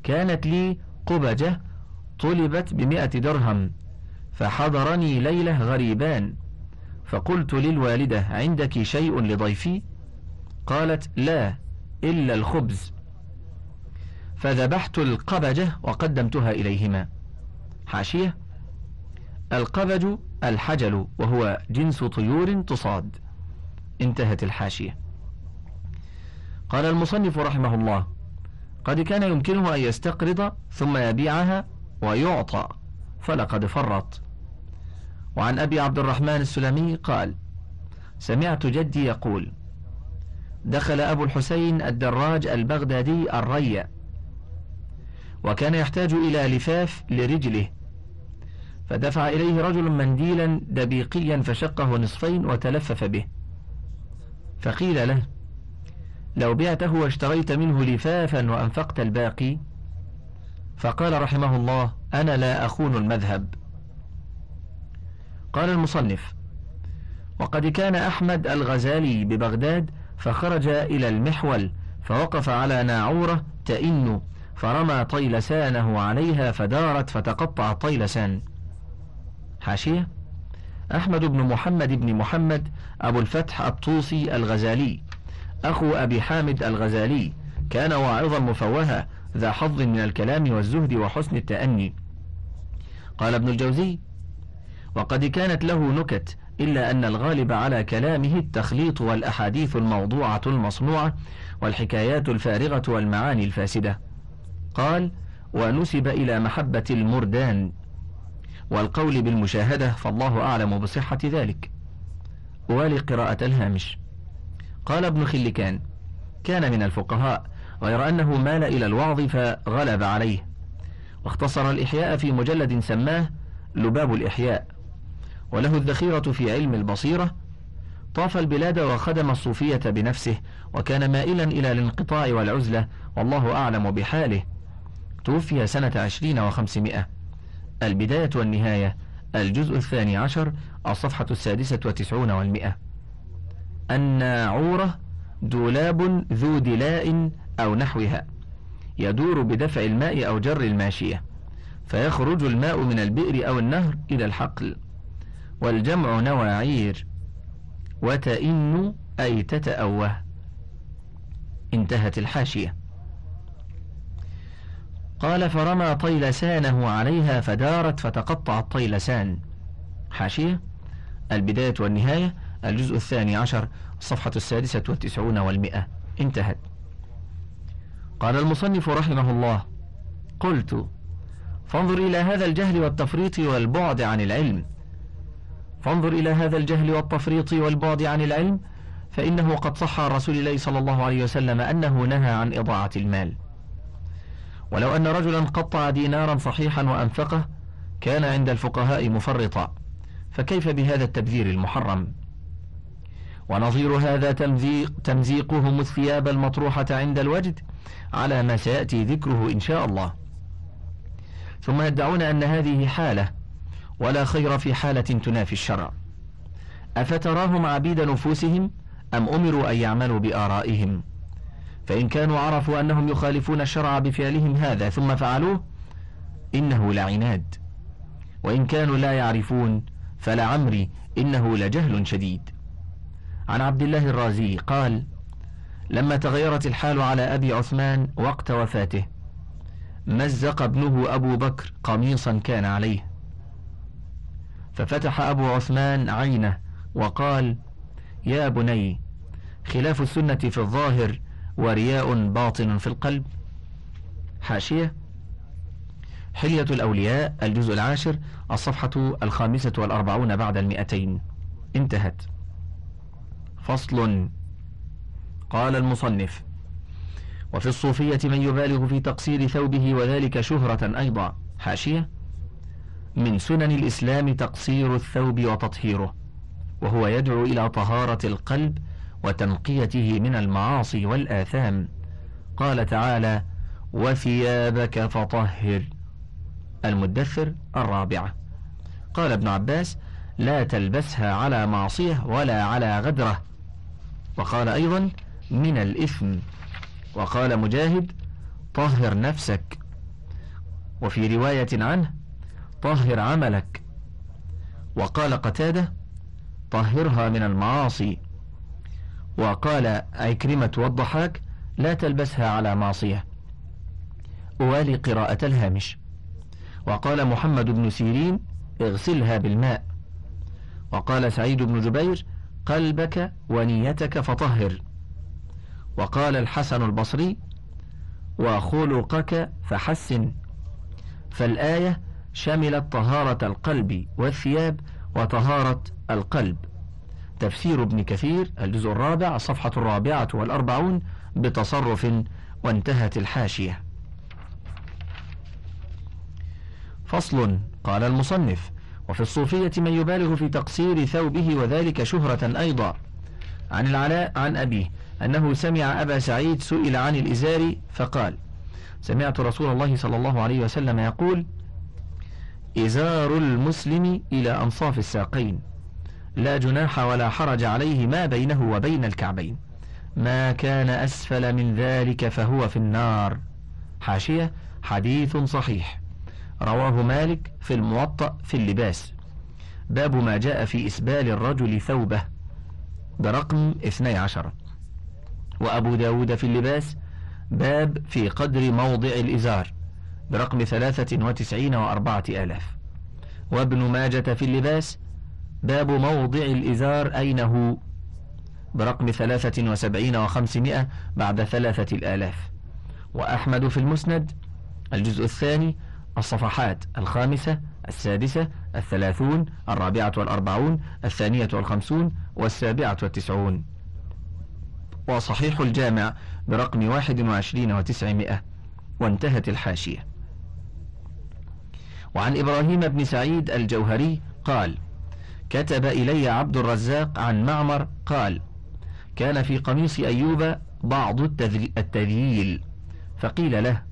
كانت 0.03 0.47
لي 0.47 0.79
قبجة 1.07 1.61
طلبت 2.19 2.75
بمئة 2.75 3.05
درهم. 3.19 3.73
فحضرني 4.39 5.21
ليلة 5.21 5.63
غريبان. 5.63 6.35
فقلت 7.05 7.55
للوالدة 7.55 8.27
عندك 8.31 8.83
شيء 8.83 9.21
لضيفي؟ 9.21 9.83
قالت 10.67 11.11
لا 11.17 11.57
إلا 12.05 12.35
الخبز. 12.35 12.93
فذبحت 14.37 14.99
القبجة 14.99 15.79
وقدمتها 15.83 16.51
إليهما. 16.51 17.09
حاشية. 17.87 18.37
القبج 19.53 20.19
الحجل 20.45 21.07
وهو 21.19 21.59
جنس 21.71 22.05
طيور 22.05 22.63
تصاد. 22.63 23.17
انتهت 24.01 24.43
الحاشية. 24.43 24.99
قال 26.69 26.85
المصنف 26.85 27.39
رحمه 27.39 27.75
الله 27.75 28.07
قد 28.85 29.01
كان 29.01 29.23
يمكنه 29.23 29.75
أن 29.75 29.81
يستقرض 29.81 30.53
ثم 30.71 30.97
يبيعها 30.97 31.67
ويعطى 32.03 32.69
فلقد 33.21 33.67
فرط. 33.67 34.28
وعن 35.37 35.59
أبي 35.59 35.81
عبد 35.81 35.99
الرحمن 35.99 36.29
السلمي 36.29 36.95
قال 36.95 37.35
سمعت 38.19 38.67
جدي 38.67 39.05
يقول 39.05 39.53
دخل 40.65 41.01
أبو 41.01 41.25
الحسين 41.25 41.83
الدراج 41.83 42.47
البغدادي 42.47 43.39
الري 43.39 43.85
وكان 45.45 45.75
يحتاج 45.75 46.13
إلى 46.15 46.57
لفاف 46.57 47.05
لرجله 47.11 47.71
فدفع 48.87 49.29
إليه 49.29 49.63
رجل 49.63 49.91
منديلا 49.91 50.61
دبيقيا 50.69 51.43
فشقه 51.43 51.97
نصفين 51.97 52.47
وتلفف 52.47 53.05
به 53.05 53.25
فقيل 54.61 55.09
له 55.09 55.23
لو 56.37 56.55
بعته 56.55 56.93
واشتريت 56.93 57.53
منه 57.53 57.85
لفافا 57.85 58.51
وأنفقت 58.51 59.01
الباقي؟ 59.01 59.59
فقال 60.77 61.23
رحمه 61.23 61.57
الله 61.57 61.93
أنا 62.15 62.37
لا 62.37 62.67
أخون 62.67 62.97
المذهب. 62.97 63.55
قال 65.59 65.71
المصنف. 65.71 66.35
وقد 67.39 67.67
كان 67.67 67.95
أحمد 67.95 68.47
الغزالي 68.47 69.25
ببغداد 69.25 69.91
فخرج 70.19 70.69
إلى 70.69 71.09
المحول 71.09 71.71
فوقف 72.03 72.49
على 72.49 72.83
ناعورة 72.83 73.45
تئن 73.65 74.21
فرمى 74.55 75.05
طيلسانه 75.05 76.01
عليها 76.01 76.53
فدارت 76.53 77.11
فتقطع 77.11 77.71
الطيلسان 77.71 78.41
حاشية. 79.61 80.09
أحمد 80.95 81.25
بن 81.25 81.41
محمد 81.41 81.93
بن 81.93 82.15
محمد 82.15 82.69
أبو 83.01 83.21
الفتح 83.21 83.61
الطوسي 83.61 84.37
الغزالي. 84.37 85.01
أخو 85.65 85.91
أبي 85.91 86.21
حامد 86.21 86.63
الغزالي. 86.63 87.33
كان 87.71 87.93
واعظا 87.93 88.39
مفوها 88.39 89.07
ذا 89.37 89.53
حظ 89.53 89.83
من 89.83 90.01
الكلام 90.01 90.51
والزهد 90.53 90.95
وحسن 90.95 91.37
التأني. 91.37 91.95
قال 93.19 93.35
ابن 93.35 93.49
الجوزي 93.49 93.99
وقد 94.99 95.25
كانت 95.25 95.65
له 95.65 95.93
نكت 95.93 96.37
إلا 96.61 96.91
أن 96.91 97.05
الغالب 97.05 97.53
على 97.53 97.85
كلامه 97.85 98.37
التخليط 98.39 99.01
والأحاديث 99.01 99.77
الموضوعة 99.77 100.41
المصنوعة 100.47 101.15
والحكايات 101.63 102.29
الفارغة 102.29 102.83
والمعاني 102.89 103.45
الفاسدة. 103.45 104.01
قال 104.75 105.13
ونسب 105.53 106.09
إلى 106.09 106.41
محبة 106.41 106.85
المردان 106.91 107.73
والقول 108.71 109.23
بالمشاهدة 109.23 109.91
فالله 109.91 110.41
أعلم 110.43 110.79
بصحة 110.79 111.19
ذلك. 111.25 111.71
وألي 112.69 112.99
قراءة 112.99 113.45
الهامش. 113.45 113.99
قال 114.87 115.05
ابن 115.05 115.25
خلكان 115.25 115.81
كان 116.45 116.73
من 116.73 116.83
الفقهاء 116.83 117.45
غير 117.83 118.09
أنه 118.09 118.39
مال 118.39 118.65
إلى 118.65 118.87
الوعظ 118.87 119.21
فغلب 119.21 120.03
عليه 120.03 120.47
واختصر 121.25 121.71
الإحياء 121.71 122.17
في 122.17 122.33
مجلد 122.33 122.81
سماه 122.81 123.31
لباب 123.75 124.15
الإحياء. 124.15 124.78
وله 125.53 125.77
الذخيرة 125.77 126.21
في 126.21 126.53
علم 126.53 126.75
البصيرة. 126.75 127.35
طاف 128.15 128.37
البلاد 128.37 128.79
وخدم 128.79 129.31
الصوفية 129.31 129.77
بنفسه 129.77 130.37
وكان 130.75 131.13
مائلا 131.13 131.45
إلى 131.45 131.73
الانقطاع 131.73 132.27
والعزلة. 132.27 132.89
والله 133.17 133.53
أعلم 133.53 133.91
بحاله. 133.91 134.43
توفي 135.25 135.67
سنة 135.67 135.93
عشرين 135.97 136.39
وخمسمائة. 136.39 137.09
البداية 137.83 138.31
والنهاية. 138.35 138.97
الجزء 139.35 139.77
الثاني 139.77 140.17
عشر. 140.17 140.53
الصفحة 140.87 141.27
السادسة 141.31 141.81
وتسعون 141.87 142.31
والمئة. 142.31 142.77
الناعورة 143.91 144.99
دولاب 145.43 146.27
ذو 146.33 146.59
دلاء 146.59 147.31
أو 147.61 147.75
نحوها. 147.75 148.27
يدور 148.99 149.43
بدفع 149.43 149.85
الماء 149.85 150.27
أو 150.27 150.39
جر 150.39 150.61
الماشية. 150.61 151.23
فيخرج 151.87 152.45
الماء 152.45 152.79
من 152.79 152.99
البئر 152.99 153.49
أو 153.49 153.59
النهر 153.59 153.97
إلى 154.11 154.25
الحقل. 154.25 154.77
والجمع 155.61 156.21
نواعير. 156.21 157.07
وتئن 158.03 158.95
أي 159.21 159.43
تتأوه. 159.43 160.17
انتهت 161.75 162.19
الحاشية. 162.19 162.77
قال 165.21 165.51
فرمى 165.51 165.95
طيلسانه 165.95 166.89
عليها 166.89 167.41
فدارت 167.41 168.01
فتقطع 168.01 168.59
الطيلسان. 168.59 169.39
حاشية. 170.11 170.61
البداية 171.33 171.75
والنهاية. 171.81 172.35
الجزء 172.65 172.97
الثاني 172.97 173.37
عشر. 173.37 173.69
الصفحة 173.99 174.31
السادسة 174.37 174.83
والتسعون 174.89 175.39
والمئة. 175.39 175.87
انتهت. 176.21 176.59
قال 178.21 178.37
المصنف 178.37 178.89
رحمه 178.89 179.31
الله 179.31 179.65
قلت 180.41 180.87
فانظر 181.67 181.99
إلى 181.99 182.17
هذا 182.19 182.45
الجهل 182.45 182.81
والتفريط 182.81 183.39
والبعد 183.39 184.01
عن 184.01 184.21
العلم. 184.21 184.65
فانظر 185.81 186.09
إلى 186.09 186.31
هذا 186.31 186.57
الجهل 186.57 186.91
والتفريط 186.91 187.53
والبعد 187.53 188.03
عن 188.03 188.21
العلم 188.21 188.61
فإنه 189.11 189.57
قد 189.57 189.77
صح 189.77 190.01
عن 190.01 190.11
رسول 190.11 190.37
الله 190.37 190.57
صلى 190.57 190.79
الله 190.79 191.03
عليه 191.03 191.25
وسلم 191.25 191.61
أنه 191.61 192.03
نهى 192.03 192.31
عن 192.31 192.55
إضاعة 192.55 192.91
المال. 192.97 193.35
ولو 194.71 194.97
أن 194.97 195.07
رجلا 195.07 195.41
قطع 195.41 195.91
دينارا 195.91 196.39
صحيحا 196.39 196.83
وأنفقه 196.83 197.49
كان 198.01 198.25
عند 198.25 198.49
الفقهاء 198.49 199.11
مفرطا. 199.11 199.75
فكيف 200.31 200.69
بهذا 200.69 201.05
التبذير 201.05 201.47
المحرم؟ 201.47 202.13
ونظير 203.49 203.97
هذا 203.97 204.33
تمزيق 204.33 204.93
تمزيقهم 205.05 205.81
الثياب 205.81 206.29
المطروحة 206.29 206.87
عند 206.91 207.19
الوجد 207.19 207.61
على 208.13 208.43
ما 208.43 208.57
سيأتي 208.57 209.05
ذكره 209.05 209.51
إن 209.53 209.61
شاء 209.61 209.85
الله. 209.85 210.13
ثم 211.63 211.83
يدعون 211.83 212.23
أن 212.23 212.43
هذه 212.43 212.87
حالة 212.87 213.38
ولا 214.01 214.25
خير 214.25 214.59
في 214.59 214.75
حالة 214.75 215.01
تنافي 215.01 215.53
الشرع. 215.53 215.93
أفتراهم 216.97 217.67
عبيد 217.67 218.01
نفوسهم 218.01 218.71
أم 219.15 219.29
أمروا 219.29 219.71
أن 219.71 219.77
يعملوا 219.77 220.19
بآرائهم؟ 220.19 221.03
فإن 221.87 222.09
كانوا 222.09 222.39
عرفوا 222.39 222.81
أنهم 222.81 223.09
يخالفون 223.09 223.61
الشرع 223.61 223.99
بفعلهم 223.99 224.57
هذا 224.57 224.89
ثم 224.89 225.17
فعلوه 225.17 225.65
إنه 226.55 226.93
لعناد. 226.93 227.55
وإن 228.43 228.67
كانوا 228.67 228.97
لا 228.97 229.13
يعرفون 229.13 229.85
فلعمري 230.19 230.91
إنه 231.19 231.57
لجهل 231.57 232.07
شديد. 232.07 232.51
عن 233.49 233.61
عبد 233.61 233.83
الله 233.83 234.11
الرازي 234.11 234.57
قال 234.57 235.05
لما 235.91 236.17
تغيرت 236.17 236.67
الحال 236.67 237.01
على 237.01 237.23
أبي 237.23 237.53
عثمان 237.53 238.09
وقت 238.17 238.51
وفاته 238.51 239.05
مزق 240.07 240.63
ابنه 240.63 241.15
أبو 241.15 241.37
بكر 241.37 241.73
قميصا 241.85 242.41
كان 242.45 242.65
عليه. 242.65 243.08
ففتح 244.79 245.21
أبو 245.21 245.47
عثمان 245.47 246.09
عينه 246.09 246.59
وقال 246.95 247.57
يا 248.27 248.49
بني 248.49 249.01
خلاف 249.67 250.03
السنة 250.03 250.35
في 250.35 250.59
الظاهر 250.59 251.21
ورياء 251.57 252.29
باطن 252.29 252.79
في 252.79 252.87
القلب. 252.87 253.27
حاشية. 254.41 254.95
حلية 256.35 256.67
الأولياء 256.71 257.35
الجزء 257.43 257.75
العاشر 257.75 258.19
الصفحة 258.51 258.91
الخامسة 259.23 259.73
والأربعون 259.79 260.37
بعد 260.37 260.57
المئتين. 260.57 261.21
انتهت. 261.77 262.23
فصل. 263.63 264.29
قال 265.51 265.77
المصنف 265.77 266.45
وفي 267.53 267.69
الصوفية 267.69 268.21
من 268.25 268.43
يبالغ 268.43 268.87
في 268.87 269.01
تقصير 269.01 269.47
ثوبه 269.47 269.95
وذلك 269.95 270.41
شهرة 270.41 270.99
أيضا. 270.99 271.37
حاشية. 271.59 272.18
من 273.19 273.39
سنن 273.39 273.71
الإسلام 273.71 274.35
تقصير 274.35 274.95
الثوب 274.95 275.45
وتطهيره 275.45 276.15
وهو 276.83 277.07
يدعو 277.07 277.45
إلى 277.45 277.69
طهارة 277.69 278.27
القلب 278.27 278.79
وتنقيته 279.25 280.21
من 280.21 280.35
المعاصي 280.35 281.07
والآثام. 281.07 281.89
قال 282.57 282.87
تعالى 282.87 283.43
وثيابك 283.93 285.07
فطهر. 285.07 285.85
المدثر 286.85 287.55
الرابعة. 287.77 288.35
قال 289.15 289.33
ابن 289.33 289.49
عباس 289.49 289.99
لا 290.39 290.63
تلبسها 290.63 291.35
على 291.35 291.67
معصية 291.67 292.25
ولا 292.27 292.65
على 292.65 293.01
غدرة. 293.01 293.43
وقال 294.37 294.69
أيضا 294.69 295.11
من 295.51 295.79
الإثم. 295.79 296.37
وقال 297.15 297.59
مجاهد 297.59 298.13
طهر 298.75 299.21
نفسك. 299.21 299.79
وفي 301.03 301.37
رواية 301.37 301.69
عنه 301.73 302.18
طهر 302.83 303.21
عملك. 303.21 303.83
وقال 304.97 305.35
قتادة 305.35 305.93
طهرها 306.71 307.29
من 307.29 307.43
المعاصي. 307.43 308.19
وقال 309.39 310.03
عكرمة 310.13 310.71
والضحاك 310.79 311.43
لا 311.77 311.95
تلبسها 311.95 312.49
على 312.49 312.75
معصية. 312.75 313.25
أوالي 314.61 314.95
قراءة 314.95 315.45
الهامش. 315.45 315.99
وقال 316.87 317.25
محمد 317.29 317.71
بن 317.71 317.91
سيرين 317.91 318.41
اغسلها 318.81 319.39
بالماء. 319.39 319.85
وقال 320.93 321.33
سعيد 321.33 321.63
بن 321.63 321.81
جبير 321.81 322.27
قلبك 322.67 323.33
ونيتك 323.49 324.21
فطهر. 324.21 324.83
وقال 325.97 326.37
الحسن 326.37 326.83
البصري 326.83 327.39
وخلقك 328.39 329.51
فحسن. 329.65 330.33
فالآية 331.31 332.01
شملت 332.39 332.93
طهارة 332.93 333.47
القلب 333.47 334.07
والثياب 334.19 334.81
وطهارة 335.17 335.83
القلب. 336.11 336.57
تفسير 337.41 337.83
ابن 337.83 338.03
كثير 338.03 338.51
الجزء 338.61 338.93
الرابع 338.93 339.37
الصفحة 339.37 339.71
الرابعة 339.77 340.29
والأربعون 340.35 341.03
بتصرف 341.37 342.13
وانتهت 342.63 343.17
الحاشية. 343.17 343.83
فصل 347.07 347.59
قال 347.85 348.03
المصنف 348.03 348.71
وفي 349.09 349.21
الصوفية 349.21 349.71
من 349.79 349.93
يبالغ 349.93 350.37
في 350.37 350.49
تقصير 350.49 351.07
ثوبه 351.07 351.57
وذلك 351.57 352.03
شهرة 352.03 352.59
أيضا. 352.61 352.95
عن 353.71 353.87
العلاء 353.87 354.33
عن 354.37 354.57
أبيه 354.57 354.91
أنه 355.23 355.55
سمع 355.55 356.03
أبا 356.03 356.19
سعيد 356.19 356.63
سئل 356.63 356.97
عن 356.97 357.17
الإزار 357.17 357.75
فقال 357.93 358.37
سمعت 359.01 359.41
رسول 359.41 359.73
الله 359.73 359.97
صلى 359.97 360.17
الله 360.17 360.41
عليه 360.41 360.61
وسلم 360.61 360.99
يقول 360.99 361.47
إزار 362.87 363.37
المسلم 363.37 364.23
إلى 364.33 364.63
أنصاف 364.63 364.99
الساقين. 364.99 365.61
لا 366.37 366.57
جناح 366.57 366.99
ولا 366.99 367.29
حرج 367.29 367.65
عليه 367.65 368.07
ما 368.07 368.27
بينه 368.27 368.71
وبين 368.71 369.05
الكعبين. 369.05 369.57
ما 370.17 370.53
كان 370.53 370.89
أسفل 370.91 371.53
من 371.53 371.75
ذلك 371.75 372.29
فهو 372.29 372.69
في 372.69 372.77
النار. 372.77 373.39
حاشية 374.01 374.53
حديث 374.83 375.37
صحيح. 375.37 376.01
رواه 376.63 377.03
مالك 377.03 377.53
في 377.61 377.75
الموطأ 377.75 378.39
في 378.45 378.57
اللباس. 378.57 379.13
باب 379.91 380.17
ما 380.17 380.37
جاء 380.37 380.65
في 380.65 380.87
إسبال 380.87 381.29
الرجل 381.29 381.81
ثوبه. 381.81 382.23
برقم 383.19 383.75
12 383.87 384.53
وأبو 385.61 385.95
داود 385.95 386.35
في 386.35 386.45
اللباس. 386.45 386.97
باب 387.51 387.99
في 388.09 388.29
قدر 388.29 388.73
موضع 388.73 389.09
الإزار. 389.09 389.73
برقم 390.31 390.65
ثلاثة 390.65 391.27
وتسعين 391.27 391.75
وأربعة 391.75 392.25
آلاف. 392.29 392.77
وابن 393.51 393.79
ماجة 393.79 394.35
في 394.35 394.45
اللباس 394.45 394.99
باب 395.63 395.91
موضع 395.91 396.43
الإزار 396.43 397.07
أين 397.07 397.41
هو 397.41 397.77
برقم 398.75 399.11
ثلاثة 399.11 399.71
وسبعين 399.71 400.17
وخمسمائة 400.17 400.89
بعد 401.17 401.43
ثلاثة 401.43 401.97
الآلاف. 401.97 402.51
وأحمد 403.15 403.69
في 403.69 403.77
المسند 403.77 404.33
الجزء 404.93 405.25
الثاني 405.25 405.77
الصفحات 406.19 406.85
الخامسة 406.99 407.61
السادسة 407.89 408.49
الثلاثون 408.77 409.45
الرابعة 409.69 410.13
والأربعون 410.17 410.81
الثانية 411.05 411.49
والخمسون 411.53 412.15
والسابعة 412.37 412.97
والتسعون. 413.03 413.65
وصحيح 415.09 415.61
الجامع 415.61 416.15
برقم 416.49 416.89
واحد 416.89 417.21
وعشرين 417.21 417.73
وتسعمائة 417.73 418.43
وانتهت 419.01 419.49
الحاشية. 419.49 420.08
وعن 422.19 422.37
إبراهيم 422.37 422.81
بن 422.81 423.05
سعيد 423.05 423.51
الجوهري 423.51 424.21
قال 424.45 424.79
كتب 425.51 425.85
إلي 425.85 426.29
عبد 426.29 426.57
الرزاق 426.57 427.19
عن 427.19 427.45
معمر 427.45 427.89
قال 428.07 428.41
كان 429.17 429.43
في 429.43 429.59
قميص 429.59 430.01
أيوب 430.01 430.55
بعض 430.83 431.21
التذييل 431.21 432.65
فقيل 433.19 433.65
له 433.65 433.83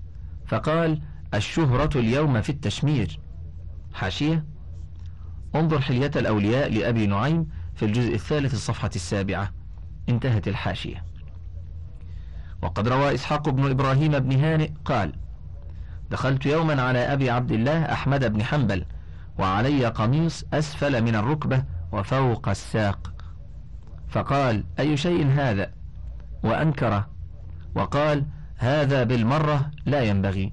فقال 0.47 1.03
الشهرة 1.35 1.99
اليوم 1.99 2.41
في 2.41 2.51
التشمير. 2.51 3.21
حاشية 3.95 4.45
انظر 5.55 5.81
حلية 5.81 6.11
الأولياء 6.17 6.73
لأبي 6.73 7.07
نعيم 7.07 7.49
في 7.75 7.85
الجزء 7.85 8.15
الثالث 8.15 8.55
الصفحة 8.55 8.91
السابعة. 8.97 9.53
انتهت 10.09 10.49
الحاشية. 10.49 11.05
وقد 12.63 12.89
روى 12.89 13.15
إسحاق 13.15 13.49
بن 13.49 13.71
إبراهيم 13.71 14.19
بن 14.19 14.41
هانئ 14.41 14.71
قال 14.85 15.13
دخلت 16.11 16.47
يوما 16.47 16.83
على 16.83 16.99
أبي 16.99 17.31
عبد 17.31 17.53
الله 17.53 17.93
أحمد 17.93 18.33
بن 18.33 18.43
حنبل 18.43 18.85
وعلي 19.39 19.87
قميص 19.87 20.45
أسفل 20.53 21.03
من 21.03 21.17
الركبة 21.17 21.65
وفوق 21.93 22.49
الساق. 22.49 23.13
فقال 24.09 24.65
أي 24.79 24.97
شيء 24.97 25.27
هذا؟ 25.27 25.71
وأنكره 26.43 27.09
وقال 27.75 28.27
هذا 28.57 29.05
بالمرة 29.05 29.71
لا 29.87 30.03
ينبغي. 30.03 30.53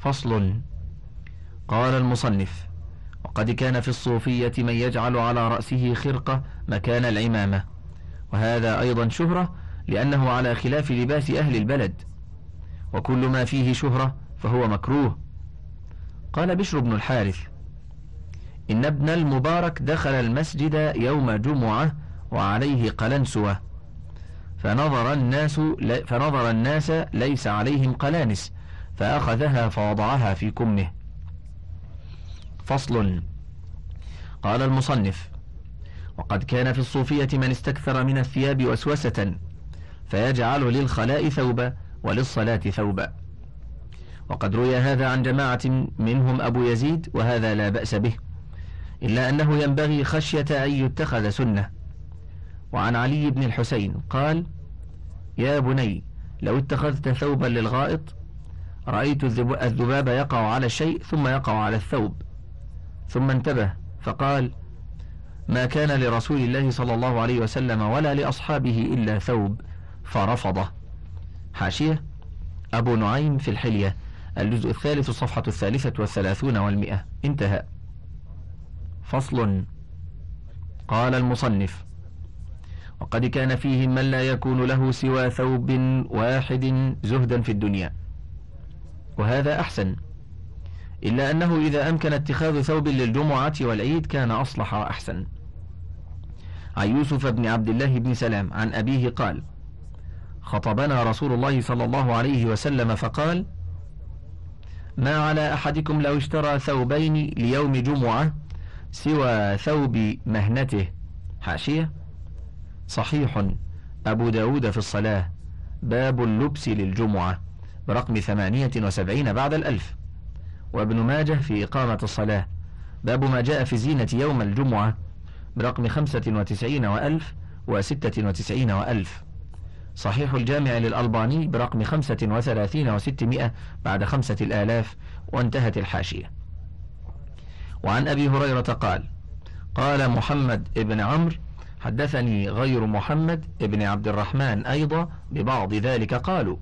فصل. 0.00 0.60
قال 1.68 1.94
المصنف 1.94 2.66
وقد 3.24 3.50
كان 3.50 3.80
في 3.80 3.88
الصوفية 3.88 4.52
من 4.58 4.72
يجعل 4.72 5.16
على 5.16 5.48
رأسه 5.48 5.94
خرقة 5.94 6.42
مكان 6.68 7.04
العمامة. 7.04 7.64
وهذا 8.32 8.80
أيضا 8.80 9.08
شهرة 9.08 9.54
لأنه 9.88 10.30
على 10.30 10.54
خلاف 10.54 10.90
لباس 10.90 11.30
أهل 11.30 11.56
البلد. 11.56 12.02
وكل 12.92 13.28
ما 13.28 13.44
فيه 13.44 13.72
شهرة 13.72 14.14
فهو 14.38 14.68
مكروه. 14.68 15.18
قال 16.32 16.56
بشر 16.56 16.78
بن 16.78 16.92
الحارث 16.92 17.38
إن 18.70 18.84
ابن 18.84 19.08
المبارك 19.08 19.82
دخل 19.82 20.10
المسجد 20.10 20.92
يوم 20.96 21.30
جمعة 21.30 21.94
وعليه 22.30 22.90
قلنسوة 22.90 23.60
فنظر 24.58 25.12
الناس 25.12 25.60
فنظر 26.06 26.50
الناس 26.50 26.90
ليس 26.90 27.46
عليهم 27.46 27.92
قلانس 27.92 28.52
فأخذها 28.96 29.68
فوضعها 29.68 30.34
في 30.34 30.50
كمه. 30.50 30.90
فصل. 32.64 33.22
قال 34.42 34.62
المصنف 34.62 35.28
وقد 36.18 36.42
كان 36.42 36.72
في 36.72 36.78
الصوفية 36.78 37.28
من 37.32 37.50
استكثر 37.50 38.04
من 38.04 38.18
الثياب 38.18 38.64
وسوسة 38.64 39.34
فيجعل 40.08 40.60
للخلاء 40.60 41.28
ثوبا 41.28 41.76
وللصلاة 42.06 42.56
ثوبا. 42.56 43.12
وقد 44.28 44.56
روي 44.56 44.76
هذا 44.76 45.08
عن 45.08 45.22
جماعة 45.22 45.60
منهم 45.98 46.40
أبو 46.40 46.62
يزيد 46.62 47.08
وهذا 47.14 47.54
لا 47.54 47.68
بأس 47.68 47.94
به 47.94 48.16
إلا 49.02 49.28
أنه 49.28 49.56
ينبغي 49.56 50.04
خشية 50.04 50.64
أن 50.64 50.70
يتخذ 50.70 51.28
سنة. 51.28 51.70
وعن 52.72 52.96
علي 52.96 53.30
بن 53.30 53.42
الحسين 53.42 53.94
قال 54.10 54.46
يا 55.38 55.58
بني 55.58 56.04
لو 56.42 56.58
اتخذت 56.58 57.08
ثوبا 57.08 57.46
للغائط 57.46 58.14
رأيت 58.88 59.24
الذباب 59.24 60.08
يقع 60.08 60.38
على 60.38 60.66
الشيء 60.66 61.02
ثم 61.02 61.26
يقع 61.26 61.52
على 61.52 61.76
الثوب. 61.76 62.22
ثم 63.08 63.30
انتبه 63.30 63.72
فقال 64.00 64.52
ما 65.48 65.66
كان 65.66 66.00
لرسول 66.00 66.40
الله 66.40 66.70
صلى 66.70 66.94
الله 66.94 67.20
عليه 67.20 67.40
وسلم 67.40 67.82
ولا 67.82 68.14
لأصحابه 68.14 68.90
إلا 68.94 69.18
ثوب 69.18 69.60
فرفضه. 70.04 70.68
حاشية. 71.56 72.02
أبو 72.74 72.96
نعيم 72.96 73.38
في 73.38 73.50
الحلية 73.50 73.96
الجزء 74.38 74.70
الثالث 74.70 75.08
الصفحة 75.08 75.42
الثالثة 75.48 75.92
والثلاثون 75.98 76.56
والمئة. 76.56 77.04
انتهى. 77.24 77.62
فصل. 79.02 79.64
قال 80.88 81.14
المصنف 81.14 81.84
وقد 83.00 83.26
كان 83.26 83.56
فيهم 83.56 83.94
من 83.94 84.10
لا 84.10 84.22
يكون 84.22 84.64
له 84.64 84.90
سوى 84.90 85.30
ثوب 85.30 85.70
واحد 86.10 86.94
زهدا 87.02 87.42
في 87.42 87.52
الدنيا. 87.52 87.94
وهذا 89.18 89.60
أحسن. 89.60 89.96
إلا 91.04 91.30
أنه 91.30 91.56
إذا 91.56 91.88
أمكن 91.88 92.12
اتخاذ 92.12 92.62
ثوب 92.62 92.88
للجمعة 92.88 93.54
والعيد 93.60 94.06
كان 94.06 94.30
أصلح 94.30 94.74
وأحسن. 94.74 95.26
عن 96.76 96.96
يوسف 96.96 97.26
بن 97.26 97.46
عبد 97.46 97.68
الله 97.68 97.98
بن 97.98 98.14
سلام 98.14 98.52
عن 98.52 98.74
أبيه 98.74 99.08
قال 99.08 99.42
خطبنا 100.46 101.02
رسول 101.02 101.32
الله 101.32 101.60
صلى 101.60 101.84
الله 101.84 102.14
عليه 102.14 102.46
وسلم 102.46 102.94
فقال 102.94 103.46
ما 104.96 105.16
على 105.16 105.54
أحدكم 105.54 106.02
لو 106.02 106.16
اشترى 106.16 106.58
ثوبين 106.58 107.14
ليوم 107.14 107.72
جمعة 107.72 108.34
سوى 108.92 109.56
ثوب 109.56 110.16
مهنته؟ 110.26 110.88
حاشية. 111.40 111.92
صحيح. 112.88 113.46
أبو 114.06 114.28
داود 114.28 114.70
في 114.70 114.76
الصلاة. 114.76 115.32
باب 115.82 116.22
اللبس 116.22 116.68
للجمعة 116.68 117.40
برقم 117.88 118.14
ثمانية 118.14 118.70
وسبعين 118.76 119.32
بعد 119.32 119.54
الألف. 119.54 119.96
وابن 120.72 120.96
ماجه 120.96 121.34
في 121.34 121.64
إقامة 121.64 121.98
الصلاة. 122.02 122.46
باب 123.04 123.24
ما 123.24 123.40
جاء 123.40 123.64
في 123.64 123.76
زينة 123.76 124.08
يوم 124.12 124.42
الجمعة 124.42 124.96
برقم 125.56 125.88
خمسة 125.88 126.22
وتسعين 126.26 126.84
وألف 126.84 127.34
وستة 127.66 128.26
وتسعين 128.28 128.70
وألف. 128.70 129.25
صحيح 129.96 130.34
الجامع 130.34 130.70
للألباني 130.70 131.46
برقم 131.46 131.82
خمسة 131.82 132.16
وثلاثين 132.22 132.88
وستمائة 132.88 133.52
بعد 133.84 134.04
خمسة 134.04 134.36
الآلاف 134.40 134.96
وانتهت 135.32 135.78
الحاشية. 135.78 136.30
وعن 137.82 138.08
أبي 138.08 138.28
هريرة 138.28 138.60
قال 138.60 139.04
قال 139.74 140.10
محمد 140.10 140.68
ابن 140.76 141.00
عمرو 141.00 141.36
حدثني 141.80 142.48
غير 142.48 142.86
محمد 142.86 143.44
ابن 143.62 143.82
عبد 143.82 144.08
الرحمن 144.08 144.66
أيضا 144.66 145.08
ببعض 145.30 145.74
ذلك 145.74 146.14
قالوا 146.14 146.56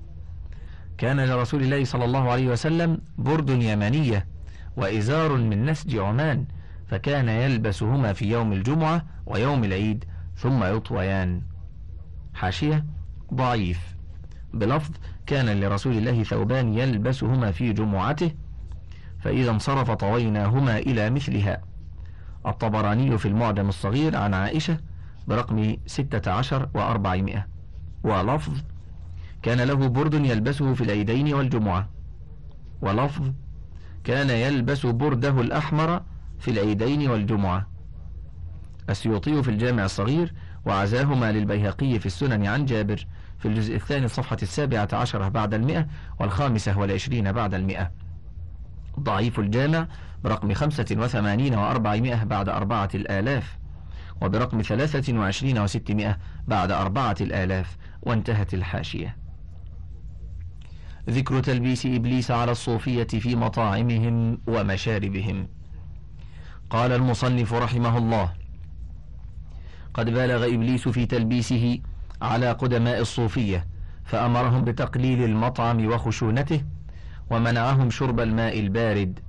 كان 0.97 1.19
لرسول 1.19 1.63
الله 1.63 1.83
صلى 1.83 2.05
الله 2.05 2.31
عليه 2.31 2.47
وسلم 2.47 3.01
برد 3.17 3.49
يمنية 3.49 4.27
وإزار 4.77 5.37
من 5.37 5.65
نسج 5.65 5.97
عمان 5.97 6.45
فكان 6.87 7.29
يلبسهما 7.29 8.13
في 8.13 8.25
يوم 8.31 8.53
الجمعة 8.53 9.05
ويوم 9.25 9.63
العيد 9.63 10.05
ثم 10.35 10.63
يطويان. 10.63 11.41
حاشية 12.33 12.85
ضعيف. 13.33 13.95
بلفظ 14.53 14.91
كان 15.25 15.59
لرسول 15.59 15.97
الله 15.97 16.23
ثوبان 16.23 16.73
يلبسهما 16.73 17.51
في 17.51 17.73
جمعته 17.73 18.31
فإذا 19.19 19.51
انصرف 19.51 19.91
طويناهما 19.91 20.77
إلى 20.77 21.09
مثلها. 21.09 21.61
الطبراني 22.45 23.17
في 23.17 23.27
المعجم 23.27 23.69
الصغير 23.69 24.17
عن 24.17 24.33
عائشة 24.33 24.77
برقم 25.27 25.77
ستة 25.85 26.31
عشر 26.31 26.69
وأربعمائة. 26.73 27.47
ولفظ 28.03 28.53
كان 29.41 29.61
له 29.61 29.87
برد 29.87 30.13
يلبسه 30.13 30.73
في 30.73 30.83
العيدين 30.83 31.33
والجمعة. 31.33 31.89
ولفظ 32.81 33.31
كان 34.03 34.29
يلبس 34.29 34.85
برده 34.85 35.41
الأحمر 35.41 36.01
في 36.39 36.51
العيدين 36.51 37.09
والجمعة. 37.09 37.67
السيوطي 38.89 39.43
في 39.43 39.49
الجامع 39.51 39.85
الصغير 39.85 40.33
وعزاهما 40.65 41.31
للبيهقي 41.31 41.99
في 41.99 42.05
السنن 42.05 42.47
عن 42.47 42.65
جابر 42.65 43.05
في 43.39 43.47
الجزء 43.47 43.75
الثاني 43.75 44.05
الصفحة 44.05 44.37
السابعة 44.41 44.87
عشرة 44.93 45.27
بعد 45.27 45.53
المئة 45.53 45.87
والخامسة 46.19 46.77
والعشرين 46.79 47.31
بعد 47.31 47.53
المئة. 47.53 47.91
ضعيف 48.99 49.39
الجامع 49.39 49.87
برقم 50.23 50.53
خمسة 50.53 50.85
وثمانين 50.91 51.55
وأربعمائة 51.55 52.23
بعد 52.23 52.49
أربعة 52.49 52.89
الآلاف 52.95 53.57
وبرقم 54.21 54.61
ثلاثة 54.61 55.19
وعشرين 55.19 55.59
وستمائة 55.59 56.17
بعد 56.47 56.71
أربعة 56.71 57.15
الآلاف 57.21 57.77
وانتهت 58.01 58.53
الحاشية. 58.53 59.17
ذكر 61.09 61.39
تلبيس 61.39 61.85
إبليس 61.85 62.31
على 62.31 62.51
الصوفية 62.51 63.03
في 63.03 63.35
مطاعمهم 63.35 64.41
ومشاربهم. 64.47 65.47
قال 66.69 66.91
المصنف 66.91 67.53
رحمه 67.53 67.97
الله 67.97 68.44
قد 69.95 70.09
بالغ 70.09 70.45
إبليس 70.45 70.87
في 70.87 71.05
تلبيسه 71.05 71.79
على 72.21 72.51
قدماء 72.51 73.01
الصوفية 73.01 73.67
فأمرهم 74.05 74.63
بتقليل 74.63 75.23
المطعم 75.23 75.87
وخشونته 75.87 76.63
ومنعهم 77.29 77.89
شرب 77.89 78.19
الماء 78.19 78.59
البارد. 78.59 79.19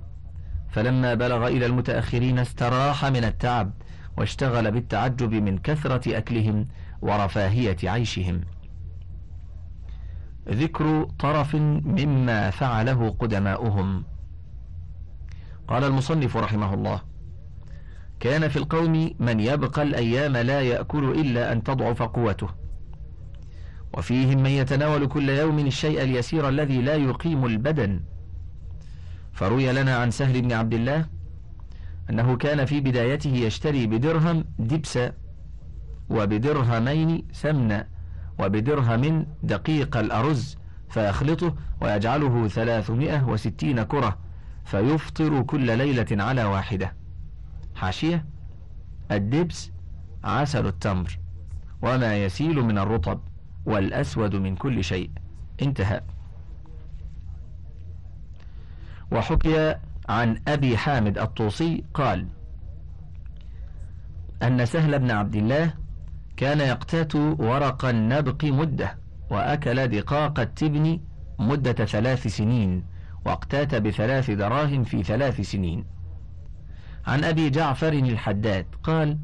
فلما 0.69 1.13
بلغ 1.13 1.47
إلى 1.47 1.65
المتأخرين 1.65 2.39
استراح 2.39 3.05
من 3.05 3.23
التعب 3.23 3.71
واشتغل 4.17 4.71
بالتعجب 4.71 5.33
من 5.33 5.57
كثرة 5.57 6.17
أكلهم 6.17 6.67
ورفاهية 7.01 7.77
عيشهم. 7.83 8.41
ذكر 10.49 11.07
طرف 11.19 11.55
مما 11.55 12.49
فعله 12.49 13.09
قدماؤهم. 13.09 14.03
قال 15.67 15.83
المصنف 15.83 16.37
رحمه 16.37 16.73
الله 16.73 17.01
كان 18.19 18.47
في 18.47 18.57
القوم 18.57 19.11
من 19.19 19.39
يبقى 19.39 19.81
الأيام 19.83 20.37
لا 20.37 20.61
يأكل 20.61 21.11
إلا 21.11 21.51
أن 21.51 21.63
تضعف 21.63 22.01
قوته. 22.01 22.49
وفيهم 23.93 24.43
من 24.43 24.49
يتناول 24.49 25.07
كل 25.07 25.29
يوم 25.29 25.59
الشيء 25.59 26.01
اليسير 26.03 26.49
الذي 26.49 26.81
لا 26.81 26.95
يقيم 26.95 27.45
البدن. 27.45 27.99
فروي 29.33 29.73
لنا 29.73 29.95
عن 29.95 30.11
سهل 30.11 30.41
بن 30.41 30.51
عبد 30.51 30.73
الله 30.73 31.05
أنه 32.09 32.37
كان 32.37 32.65
في 32.65 32.79
بدايته 32.81 33.29
يشتري 33.29 33.87
بدرهم 33.87 34.45
دبسا 34.59 35.13
وبدرهمين 36.09 37.27
سمنة 37.31 37.85
وبدرهم 38.39 39.27
دقيق 39.43 39.97
الأرز 39.97 40.57
فيخلطه 40.89 41.55
ويجعله 41.81 42.47
ثلاثمائة 42.47 43.23
وستين 43.23 43.83
كرة 43.83 44.17
فيفطر 44.65 45.41
كل 45.41 45.77
ليلة 45.77 46.23
على 46.23 46.43
واحدة. 46.43 46.93
حاشية 47.77 48.25
الدبس 49.11 49.71
عسل 50.23 50.67
التمر 50.67 51.19
وما 51.81 52.23
يسيل 52.25 52.61
من 52.61 52.77
الرطب 52.77 53.19
والأسود 53.65 54.35
من 54.35 54.55
كل 54.55 54.83
شيء. 54.83 55.11
انتهى. 55.61 56.01
وحكي 59.11 59.75
عن 60.09 60.41
أبي 60.47 60.77
حامد 60.77 61.17
الطوسي 61.17 61.83
قال 61.93 62.27
أن 64.43 64.65
سهل 64.65 64.99
بن 64.99 65.11
عبد 65.11 65.35
الله 65.35 65.73
كان 66.37 66.59
يقتات 66.59 67.15
ورق 67.15 67.85
النبق 67.85 68.45
مدة 68.45 68.97
وأكل 69.29 69.87
دقاق 69.87 70.39
التبن 70.39 70.99
مدة 71.39 71.85
ثلاث 71.85 72.27
سنين 72.27 72.83
واقتات 73.25 73.75
بثلاث 73.75 74.31
دراهم 74.31 74.83
في 74.83 75.03
ثلاث 75.03 75.41
سنين. 75.41 75.96
عن 77.07 77.23
أبي 77.23 77.49
جعفر 77.49 77.93
الحداد 77.93 78.65
قال 78.83 79.17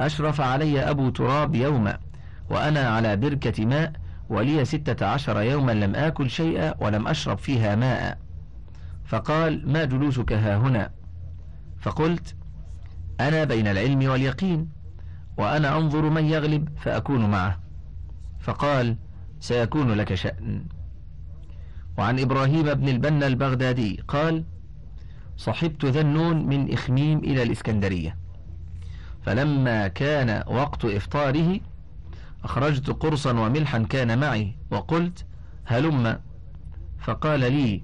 أشرف 0.00 0.40
علي 0.40 0.80
أبو 0.90 1.10
تراب 1.10 1.54
يوما 1.54 1.98
وأنا 2.50 2.88
على 2.88 3.16
بركة 3.16 3.66
ماء 3.66 3.92
ولي 4.28 4.64
ستة 4.64 5.06
عشر 5.06 5.40
يوما 5.40 5.72
لم 5.72 5.94
آكل 5.94 6.30
شيئا 6.30 6.74
ولم 6.80 7.08
أشرب 7.08 7.38
فيها 7.38 7.76
ماء. 7.76 8.18
فقال 9.04 9.72
ما 9.72 9.84
جلوسك 9.84 10.32
ها 10.32 10.56
هنا؟ 10.56 10.90
فقلت 11.80 12.36
أنا 13.20 13.44
بين 13.44 13.66
العلم 13.66 14.10
واليقين 14.10 14.68
وأنا 15.36 15.78
أنظر 15.78 16.10
من 16.10 16.24
يغلب 16.24 16.68
فأكون 16.76 17.30
معه. 17.30 17.58
فقال 18.40 18.96
سيكون 19.40 19.92
لك 19.92 20.14
شأن. 20.14 20.64
وعن 21.98 22.20
إبراهيم 22.20 22.74
بن 22.74 22.88
البنا 22.88 23.26
البغدادي 23.26 24.04
قال 24.08 24.44
صحبت 25.36 25.84
ذنون 25.84 26.46
من 26.46 26.72
إخميم 26.72 27.18
إلى 27.18 27.42
الإسكندرية. 27.42 28.16
فلما 29.22 29.88
كان 29.88 30.42
وقت 30.46 30.84
إفطاره 30.84 31.60
أخرجت 32.44 32.90
قرصا 32.90 33.32
وملحا 33.32 33.78
كان 33.78 34.18
معي 34.18 34.54
وقلت 34.70 35.26
هلم. 35.64 36.20
فقال 36.98 37.40
لي 37.40 37.82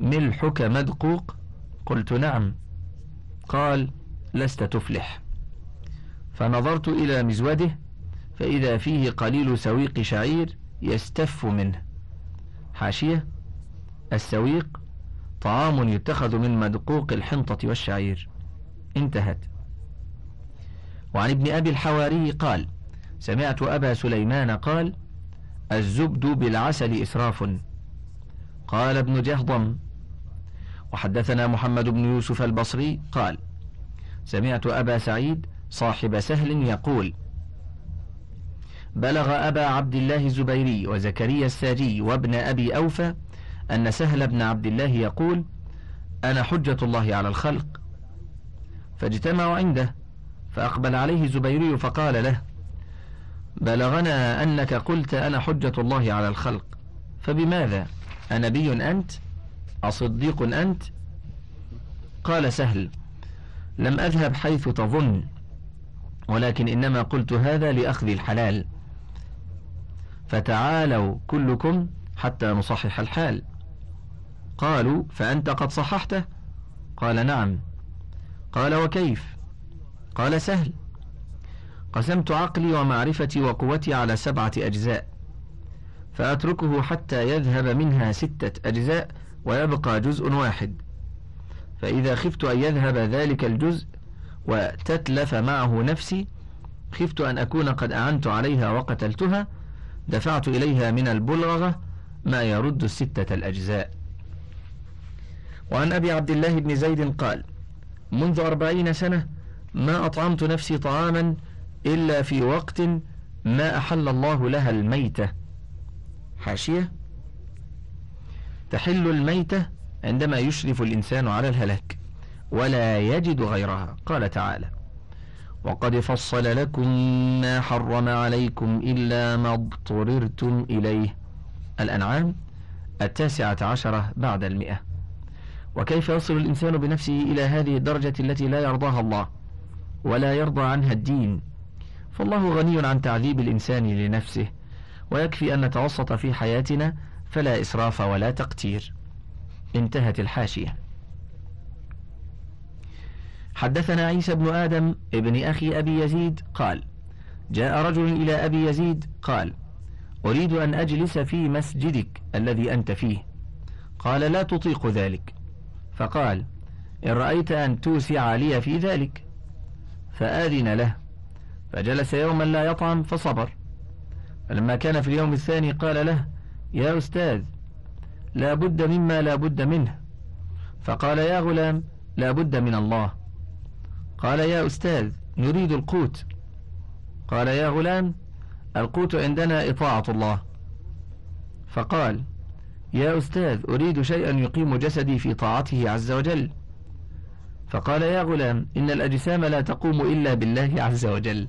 ملحك 0.00 0.62
مدقوق؟ 0.62 1.36
قلت 1.86 2.12
نعم. 2.12 2.54
قال 3.48 3.90
لست 4.34 4.62
تفلح. 4.62 5.22
فنظرت 6.34 6.88
إلى 6.88 7.22
مزوده 7.22 7.78
فإذا 8.36 8.76
فيه 8.76 9.10
قليل 9.10 9.58
سويق 9.58 10.00
شعير 10.00 10.58
يستف 10.82 11.44
منه. 11.44 11.82
حاشية 12.74 13.26
السويق 14.12 14.80
طعام 15.40 15.88
يتخذ 15.88 16.38
من 16.38 16.60
مدقوق 16.60 17.12
الحنطة 17.12 17.68
والشعير. 17.68 18.28
انتهت. 18.96 19.38
وعن 21.14 21.30
ابن 21.30 21.50
أبي 21.50 21.70
الحواري 21.70 22.30
قال 22.30 22.68
سمعت 23.18 23.62
أبا 23.62 23.94
سليمان 23.94 24.50
قال 24.50 24.94
الزبد 25.72 26.26
بالعسل 26.26 27.02
إسراف. 27.02 27.44
قال 28.68 28.96
ابن 28.96 29.22
جهضم 29.22 29.76
وحدثنا 30.92 31.46
محمد 31.46 31.88
بن 31.88 32.04
يوسف 32.04 32.42
البصري 32.42 33.00
قال 33.12 33.38
سمعت 34.24 34.66
أبا 34.66 34.98
سعيد 34.98 35.46
صاحب 35.70 36.20
سهل 36.20 36.62
يقول 36.62 37.14
بلغ 38.96 39.48
أبا 39.48 39.64
عبد 39.66 39.94
الله 39.94 40.26
الزبيري 40.26 40.86
وزكريا 40.86 41.46
الساجي 41.46 42.00
وابن 42.00 42.34
أبي 42.34 42.76
أوفى 42.76 43.14
أن 43.70 43.90
سهل 43.90 44.26
بن 44.26 44.42
عبد 44.42 44.66
الله 44.66 44.84
يقول 44.84 45.44
أنا 46.24 46.42
حجة 46.42 46.76
الله 46.82 47.16
على 47.16 47.28
الخلق. 47.28 47.66
فاجتمعوا 48.98 49.56
عنده 49.56 49.94
فأقبل 50.50 50.94
عليه 50.94 51.24
الزبيري 51.24 51.78
فقال 51.78 52.24
له 52.24 52.40
بلغنا 53.56 54.42
أنك 54.42 54.74
قلت 54.74 55.14
أنا 55.14 55.40
حجة 55.40 55.72
الله 55.78 56.12
على 56.12 56.28
الخلق. 56.28 56.64
فبماذا؟ 57.20 57.86
أنبي 58.32 58.72
أنت؟ 58.72 59.12
أصديق 59.84 60.42
أنت؟ 60.42 60.82
قال 62.24 62.52
سهل 62.52 62.90
لم 63.78 64.00
أذهب 64.00 64.34
حيث 64.34 64.68
تظن 64.68 65.24
ولكن 66.28 66.68
إنما 66.68 67.02
قلت 67.02 67.32
هذا 67.32 67.72
لأخذ 67.72 68.08
الحلال. 68.08 68.64
فتعالوا 70.28 71.16
كلكم 71.26 71.86
حتى 72.16 72.46
نصحح 72.46 73.00
الحال. 73.00 73.42
قالوا 74.58 75.02
فأنت 75.10 75.50
قد 75.50 75.72
صححته؟ 75.72 76.24
قال 76.96 77.26
نعم. 77.26 77.58
قال 78.52 78.74
وكيف؟ 78.74 79.36
قال 80.14 80.40
سهل. 80.40 80.72
قسمت 81.92 82.30
عقلي 82.30 82.72
ومعرفتي 82.72 83.40
وقوتي 83.40 83.94
على 83.94 84.16
سبعة 84.16 84.52
أجزاء 84.58 85.06
فأتركه 86.14 86.82
حتى 86.82 87.28
يذهب 87.28 87.66
منها 87.76 88.12
ستة 88.12 88.68
أجزاء 88.68 89.08
ويبقى 89.44 90.00
جزء 90.00 90.32
واحد. 90.32 90.74
فإذا 91.82 92.14
خفت 92.14 92.44
أن 92.44 92.62
يذهب 92.62 92.96
ذلك 92.96 93.44
الجزء 93.44 93.86
وتتلف 94.46 95.34
معه 95.34 95.82
نفسي 95.82 96.26
خفت 96.92 97.20
أن 97.20 97.38
أكون 97.38 97.68
قد 97.68 97.92
أعنت 97.92 98.26
عليها 98.26 98.70
وقتلتها 98.70 99.46
دفعت 100.08 100.48
إليها 100.48 100.90
من 100.90 101.08
البلغة 101.08 101.80
ما 102.24 102.42
يرد 102.42 102.84
الستة 102.84 103.34
الأجزاء. 103.34 103.97
وعن 105.70 105.92
أبي 105.92 106.12
عبد 106.12 106.30
الله 106.30 106.54
بن 106.54 106.74
زيد 106.74 107.16
قال 107.16 107.44
منذ 108.12 108.40
أربعين 108.40 108.92
سنة 108.92 109.26
ما 109.74 110.06
أطعمت 110.06 110.44
نفسي 110.44 110.78
طعاما 110.78 111.36
إلا 111.86 112.22
في 112.22 112.42
وقت 112.42 112.80
ما 113.44 113.76
أحل 113.76 114.08
الله 114.08 114.50
لها 114.50 114.70
الميتة. 114.70 115.32
حاشية؟ 116.38 116.92
تحل 118.70 119.10
الميتة 119.10 119.66
عندما 120.04 120.38
يشرف 120.38 120.82
الإنسان 120.82 121.28
على 121.28 121.48
الهلاك 121.48 121.98
ولا 122.50 122.98
يجد 122.98 123.42
غيرها. 123.42 123.96
قال 124.06 124.30
تعالى 124.30 124.70
وقد 125.64 126.00
فصل 126.00 126.44
لكم 126.44 126.88
ما 127.40 127.60
حرم 127.60 128.08
عليكم 128.08 128.80
إلا 128.84 129.36
ما 129.36 129.54
اضطررتم 129.54 130.66
إليه. 130.70 131.16
الأنعام 131.80 132.36
التاسعة 133.02 133.56
عشرة 133.62 134.12
بعد 134.16 134.44
المئة. 134.44 134.87
وكيف 135.78 136.08
يصل 136.08 136.36
الإنسان 136.36 136.76
بنفسه 136.78 137.22
إلى 137.22 137.42
هذه 137.42 137.76
الدرجة 137.76 138.12
التي 138.20 138.48
لا 138.48 138.60
يرضاها 138.60 139.00
الله 139.00 139.28
ولا 140.04 140.34
يرضى 140.34 140.62
عنها 140.62 140.92
الدين؟ 140.92 141.40
فالله 142.12 142.54
غني 142.54 142.86
عن 142.86 143.00
تعذيب 143.00 143.40
الإنسان 143.40 143.86
لنفسه 143.86 144.48
ويكفي 145.10 145.54
أن 145.54 145.64
نتوسط 145.64 146.12
في 146.12 146.34
حياتنا 146.34 146.96
فلا 147.30 147.60
إسراف 147.60 148.00
ولا 148.00 148.30
تقتير. 148.30 148.92
انتهت 149.76 150.20
الحاشية. 150.20 150.76
حدثنا 153.54 154.06
عيسى 154.06 154.34
بن 154.34 154.54
آدم 154.54 154.94
ابن 155.14 155.44
أخي 155.44 155.78
أبي 155.78 156.00
يزيد 156.00 156.40
قال 156.54 156.84
جاء 157.50 157.86
رجل 157.86 158.22
إلى 158.22 158.44
أبي 158.44 158.66
يزيد 158.66 159.04
قال 159.22 159.54
أريد 160.26 160.52
أن 160.52 160.74
أجلس 160.74 161.18
في 161.18 161.48
مسجدك 161.48 162.22
الذي 162.34 162.74
أنت 162.74 162.92
فيه. 162.92 163.18
قال 163.98 164.20
لا 164.20 164.42
تطيق 164.42 164.86
ذلك. 164.86 165.37
فقال 165.98 166.44
إن 167.06 167.12
رأيت 167.12 167.52
أن 167.52 167.80
توسع 167.80 168.34
لي 168.34 168.60
في 168.60 168.78
ذلك 168.78 169.24
فآذن 170.12 170.74
له 170.74 170.96
فجلس 171.72 172.14
يوما 172.14 172.44
لا 172.44 172.64
يطعم 172.64 173.02
فصبر. 173.02 173.52
فلما 174.48 174.76
كان 174.76 175.00
في 175.00 175.08
اليوم 175.08 175.32
الثاني 175.32 175.70
قال 175.70 176.06
له 176.06 176.24
يا 176.72 176.98
أستاذ 176.98 177.42
لا 178.34 178.54
بد 178.54 178.82
مما 178.82 179.22
لا 179.22 179.34
بد 179.34 179.62
منه. 179.62 179.98
فقال 180.82 181.18
يا 181.18 181.40
غلام 181.40 181.84
لا 182.16 182.32
بد 182.32 182.56
من 182.56 182.74
الله. 182.74 183.12
قال 184.18 184.40
يا 184.40 184.66
أستاذ 184.66 185.12
نريد 185.36 185.72
القوت. 185.72 186.24
قال 187.28 187.48
يا 187.48 187.68
غلام 187.68 188.14
القوت 188.76 189.14
عندنا 189.14 189.68
إطاعة 189.70 190.04
الله. 190.08 190.42
فقال 191.68 192.24
يا 192.92 193.18
أستاذ 193.18 193.60
أريد 193.68 194.02
شيئا 194.02 194.30
يقيم 194.30 194.76
جسدي 194.76 195.18
في 195.18 195.34
طاعته 195.34 195.90
عز 195.90 196.10
وجل. 196.10 196.50
فقال 197.68 198.02
يا 198.02 198.22
غلام 198.22 198.66
إن 198.76 198.90
الأجسام 198.90 199.44
لا 199.44 199.60
تقوم 199.60 200.00
إلا 200.00 200.34
بالله 200.34 200.82
عز 200.82 201.06
وجل. 201.06 201.48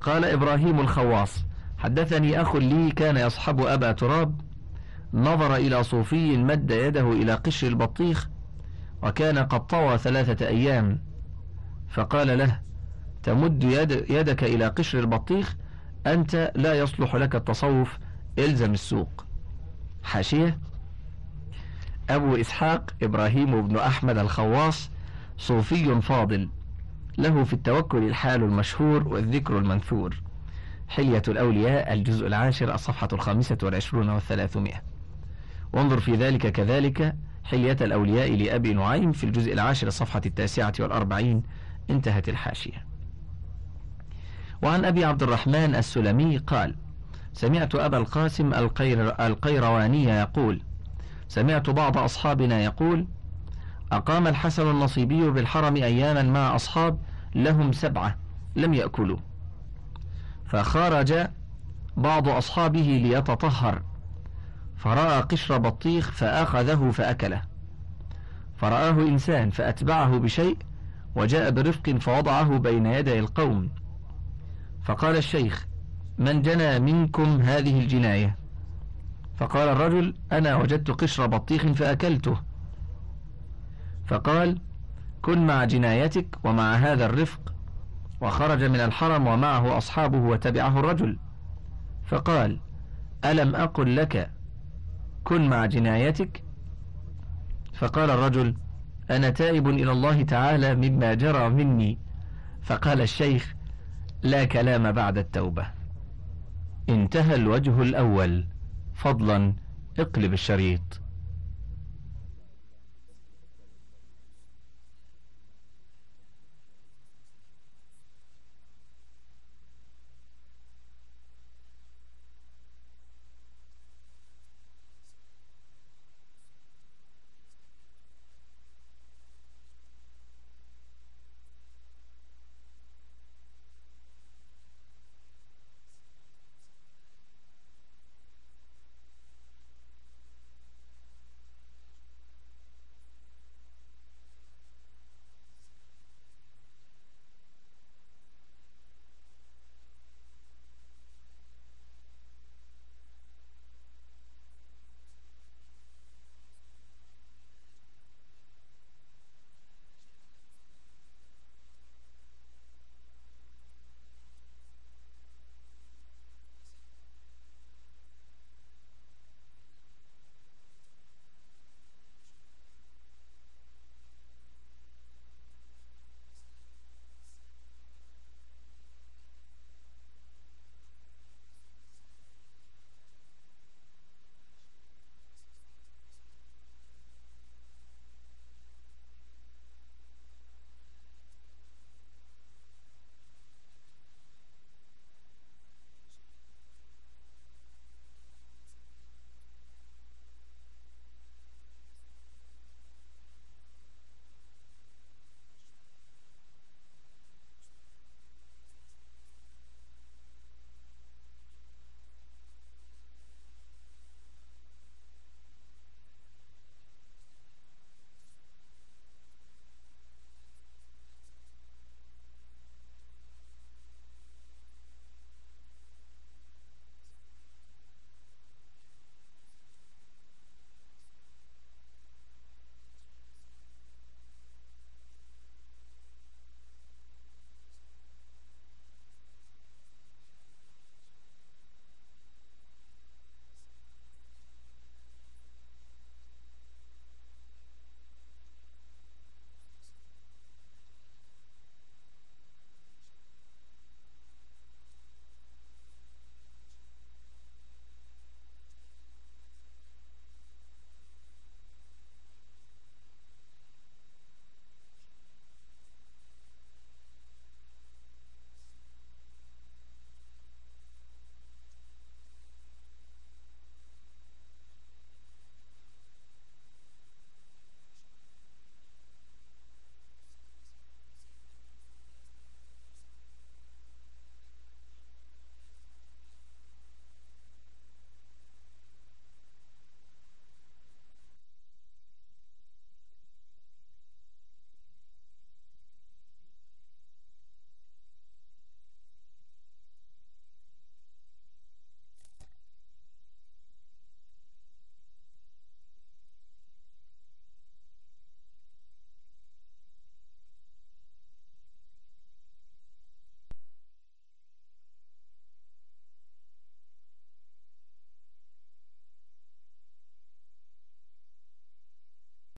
قال 0.00 0.24
إبراهيم 0.24 0.80
الخواص 0.80 1.44
حدثني 1.78 2.40
أخ 2.40 2.56
لي 2.56 2.90
كان 2.90 3.16
يصحب 3.16 3.60
أبا 3.60 3.92
تراب 3.92 4.40
نظر 5.14 5.56
إلى 5.56 5.82
صوفي 5.82 6.36
مد 6.36 6.70
يده 6.70 7.12
إلى 7.12 7.34
قشر 7.34 7.66
البطيخ 7.66 8.28
وكان 9.02 9.38
قد 9.38 9.66
طوى 9.66 9.98
ثلاثة 9.98 10.46
أيام. 10.46 11.00
فقال 11.88 12.38
له 12.38 12.60
تمد 13.22 13.64
يد 13.64 14.10
يدك 14.10 14.44
إلى 14.44 14.66
قشر 14.66 14.98
البطيخ 14.98 15.56
أنت 16.06 16.52
لا 16.56 16.74
يصلح 16.74 17.14
لك 17.14 17.34
التصوف 17.34 17.98
إلزم 18.38 18.72
السوق. 18.72 19.27
حاشية. 20.02 20.58
أبو 22.10 22.36
إسحاق 22.36 22.90
إبراهيم 23.02 23.68
بن 23.68 23.76
أحمد 23.76 24.18
الخواص 24.18 24.90
صوفي 25.38 26.00
فاضل. 26.00 26.48
له 27.18 27.44
في 27.44 27.52
التوكل 27.52 28.04
الحال 28.04 28.42
المشهور 28.42 29.08
والذكر 29.08 29.58
المنثور. 29.58 30.22
حلية 30.88 31.22
الأولياء 31.28 31.92
الجزء 31.92 32.26
العاشر 32.26 32.74
الصفحة 32.74 33.08
الخامسة 33.12 33.58
والعشرون 33.62 34.08
والثلاثمائة. 34.08 34.82
وانظر 35.72 36.00
في 36.00 36.14
ذلك 36.14 36.52
كذلك 36.52 37.16
حلية 37.44 37.76
الأولياء 37.80 38.36
لأبي 38.36 38.74
نعيم 38.74 39.12
في 39.12 39.24
الجزء 39.24 39.52
العاشر 39.52 39.86
الصفحة 39.86 40.22
التاسعة 40.26 40.72
والأربعين. 40.80 41.42
انتهت 41.90 42.28
الحاشية. 42.28 42.84
وعن 44.62 44.84
أبي 44.84 45.04
عبد 45.04 45.22
الرحمن 45.22 45.74
السلمي 45.74 46.38
قال 46.38 46.74
سمعت 47.32 47.74
أبا 47.74 47.96
القاسم 47.96 48.54
القير 48.54 49.26
القيرواني 49.26 50.04
يقول 50.04 50.62
سمعت 51.28 51.70
بعض 51.70 51.98
أصحابنا 51.98 52.60
يقول 52.60 53.06
أقام 53.92 54.26
الحسن 54.26 54.70
النصيبي 54.70 55.30
بالحرم 55.30 55.76
أياما 55.76 56.22
مع 56.22 56.56
أصحاب 56.56 56.98
لهم 57.34 57.72
سبعة 57.72 58.16
لم 58.56 58.74
يأكلوا. 58.74 59.18
فخرج 60.46 61.14
بعض 61.96 62.28
أصحابه 62.28 63.00
ليتطهر. 63.02 63.82
فرأى 64.76 65.20
قشر 65.20 65.58
بطيخ 65.58 66.10
فأخذه 66.10 66.90
فأكله. 66.90 67.42
فرآه 68.56 68.90
إنسان 68.90 69.50
فأتبعه 69.50 70.18
بشيء 70.18 70.56
وجاء 71.14 71.50
برفق 71.50 71.90
فوضعه 71.90 72.58
بين 72.58 72.86
يدي 72.86 73.18
القوم. 73.18 73.70
فقال 74.84 75.16
الشيخ 75.16 75.66
من 76.18 76.42
جنى 76.42 76.78
منكم 76.78 77.40
هذه 77.40 77.80
الجناية؟ 77.80 78.36
فقال 79.36 79.68
الرجل 79.68 80.14
أنا 80.32 80.56
وجدت 80.56 80.90
قشر 80.90 81.26
بطيخ 81.26 81.66
فأكلته. 81.66 82.36
فقال 84.06 84.58
كن 85.22 85.46
مع 85.46 85.64
جنايتك 85.64 86.26
ومع 86.44 86.74
هذا 86.74 87.06
الرفق 87.06 87.54
وخرج 88.20 88.64
من 88.64 88.80
الحرم 88.80 89.26
ومعه 89.26 89.78
أصحابه 89.78 90.18
وتبعه 90.18 90.80
الرجل. 90.80 91.18
فقال 92.06 92.60
ألم 93.24 93.56
أقل 93.56 93.96
لك 93.96 94.30
كن 95.24 95.48
مع 95.48 95.66
جنايتك؟ 95.66 96.42
فقال 97.74 98.10
الرجل 98.10 98.54
أنا 99.10 99.30
تائب 99.30 99.68
إلى 99.68 99.92
الله 99.92 100.22
تعالى 100.22 100.74
مما 100.74 101.14
جرى 101.14 101.48
مني. 101.48 101.98
فقال 102.62 103.00
الشيخ 103.00 103.54
لا 104.22 104.44
كلام 104.44 104.92
بعد 104.92 105.18
التوبة. 105.18 105.77
انتهى 106.88 107.34
الوجه 107.34 107.82
الأول. 107.82 108.44
فضلا 108.94 109.54
اقلب 109.98 110.32
الشريط. 110.32 111.00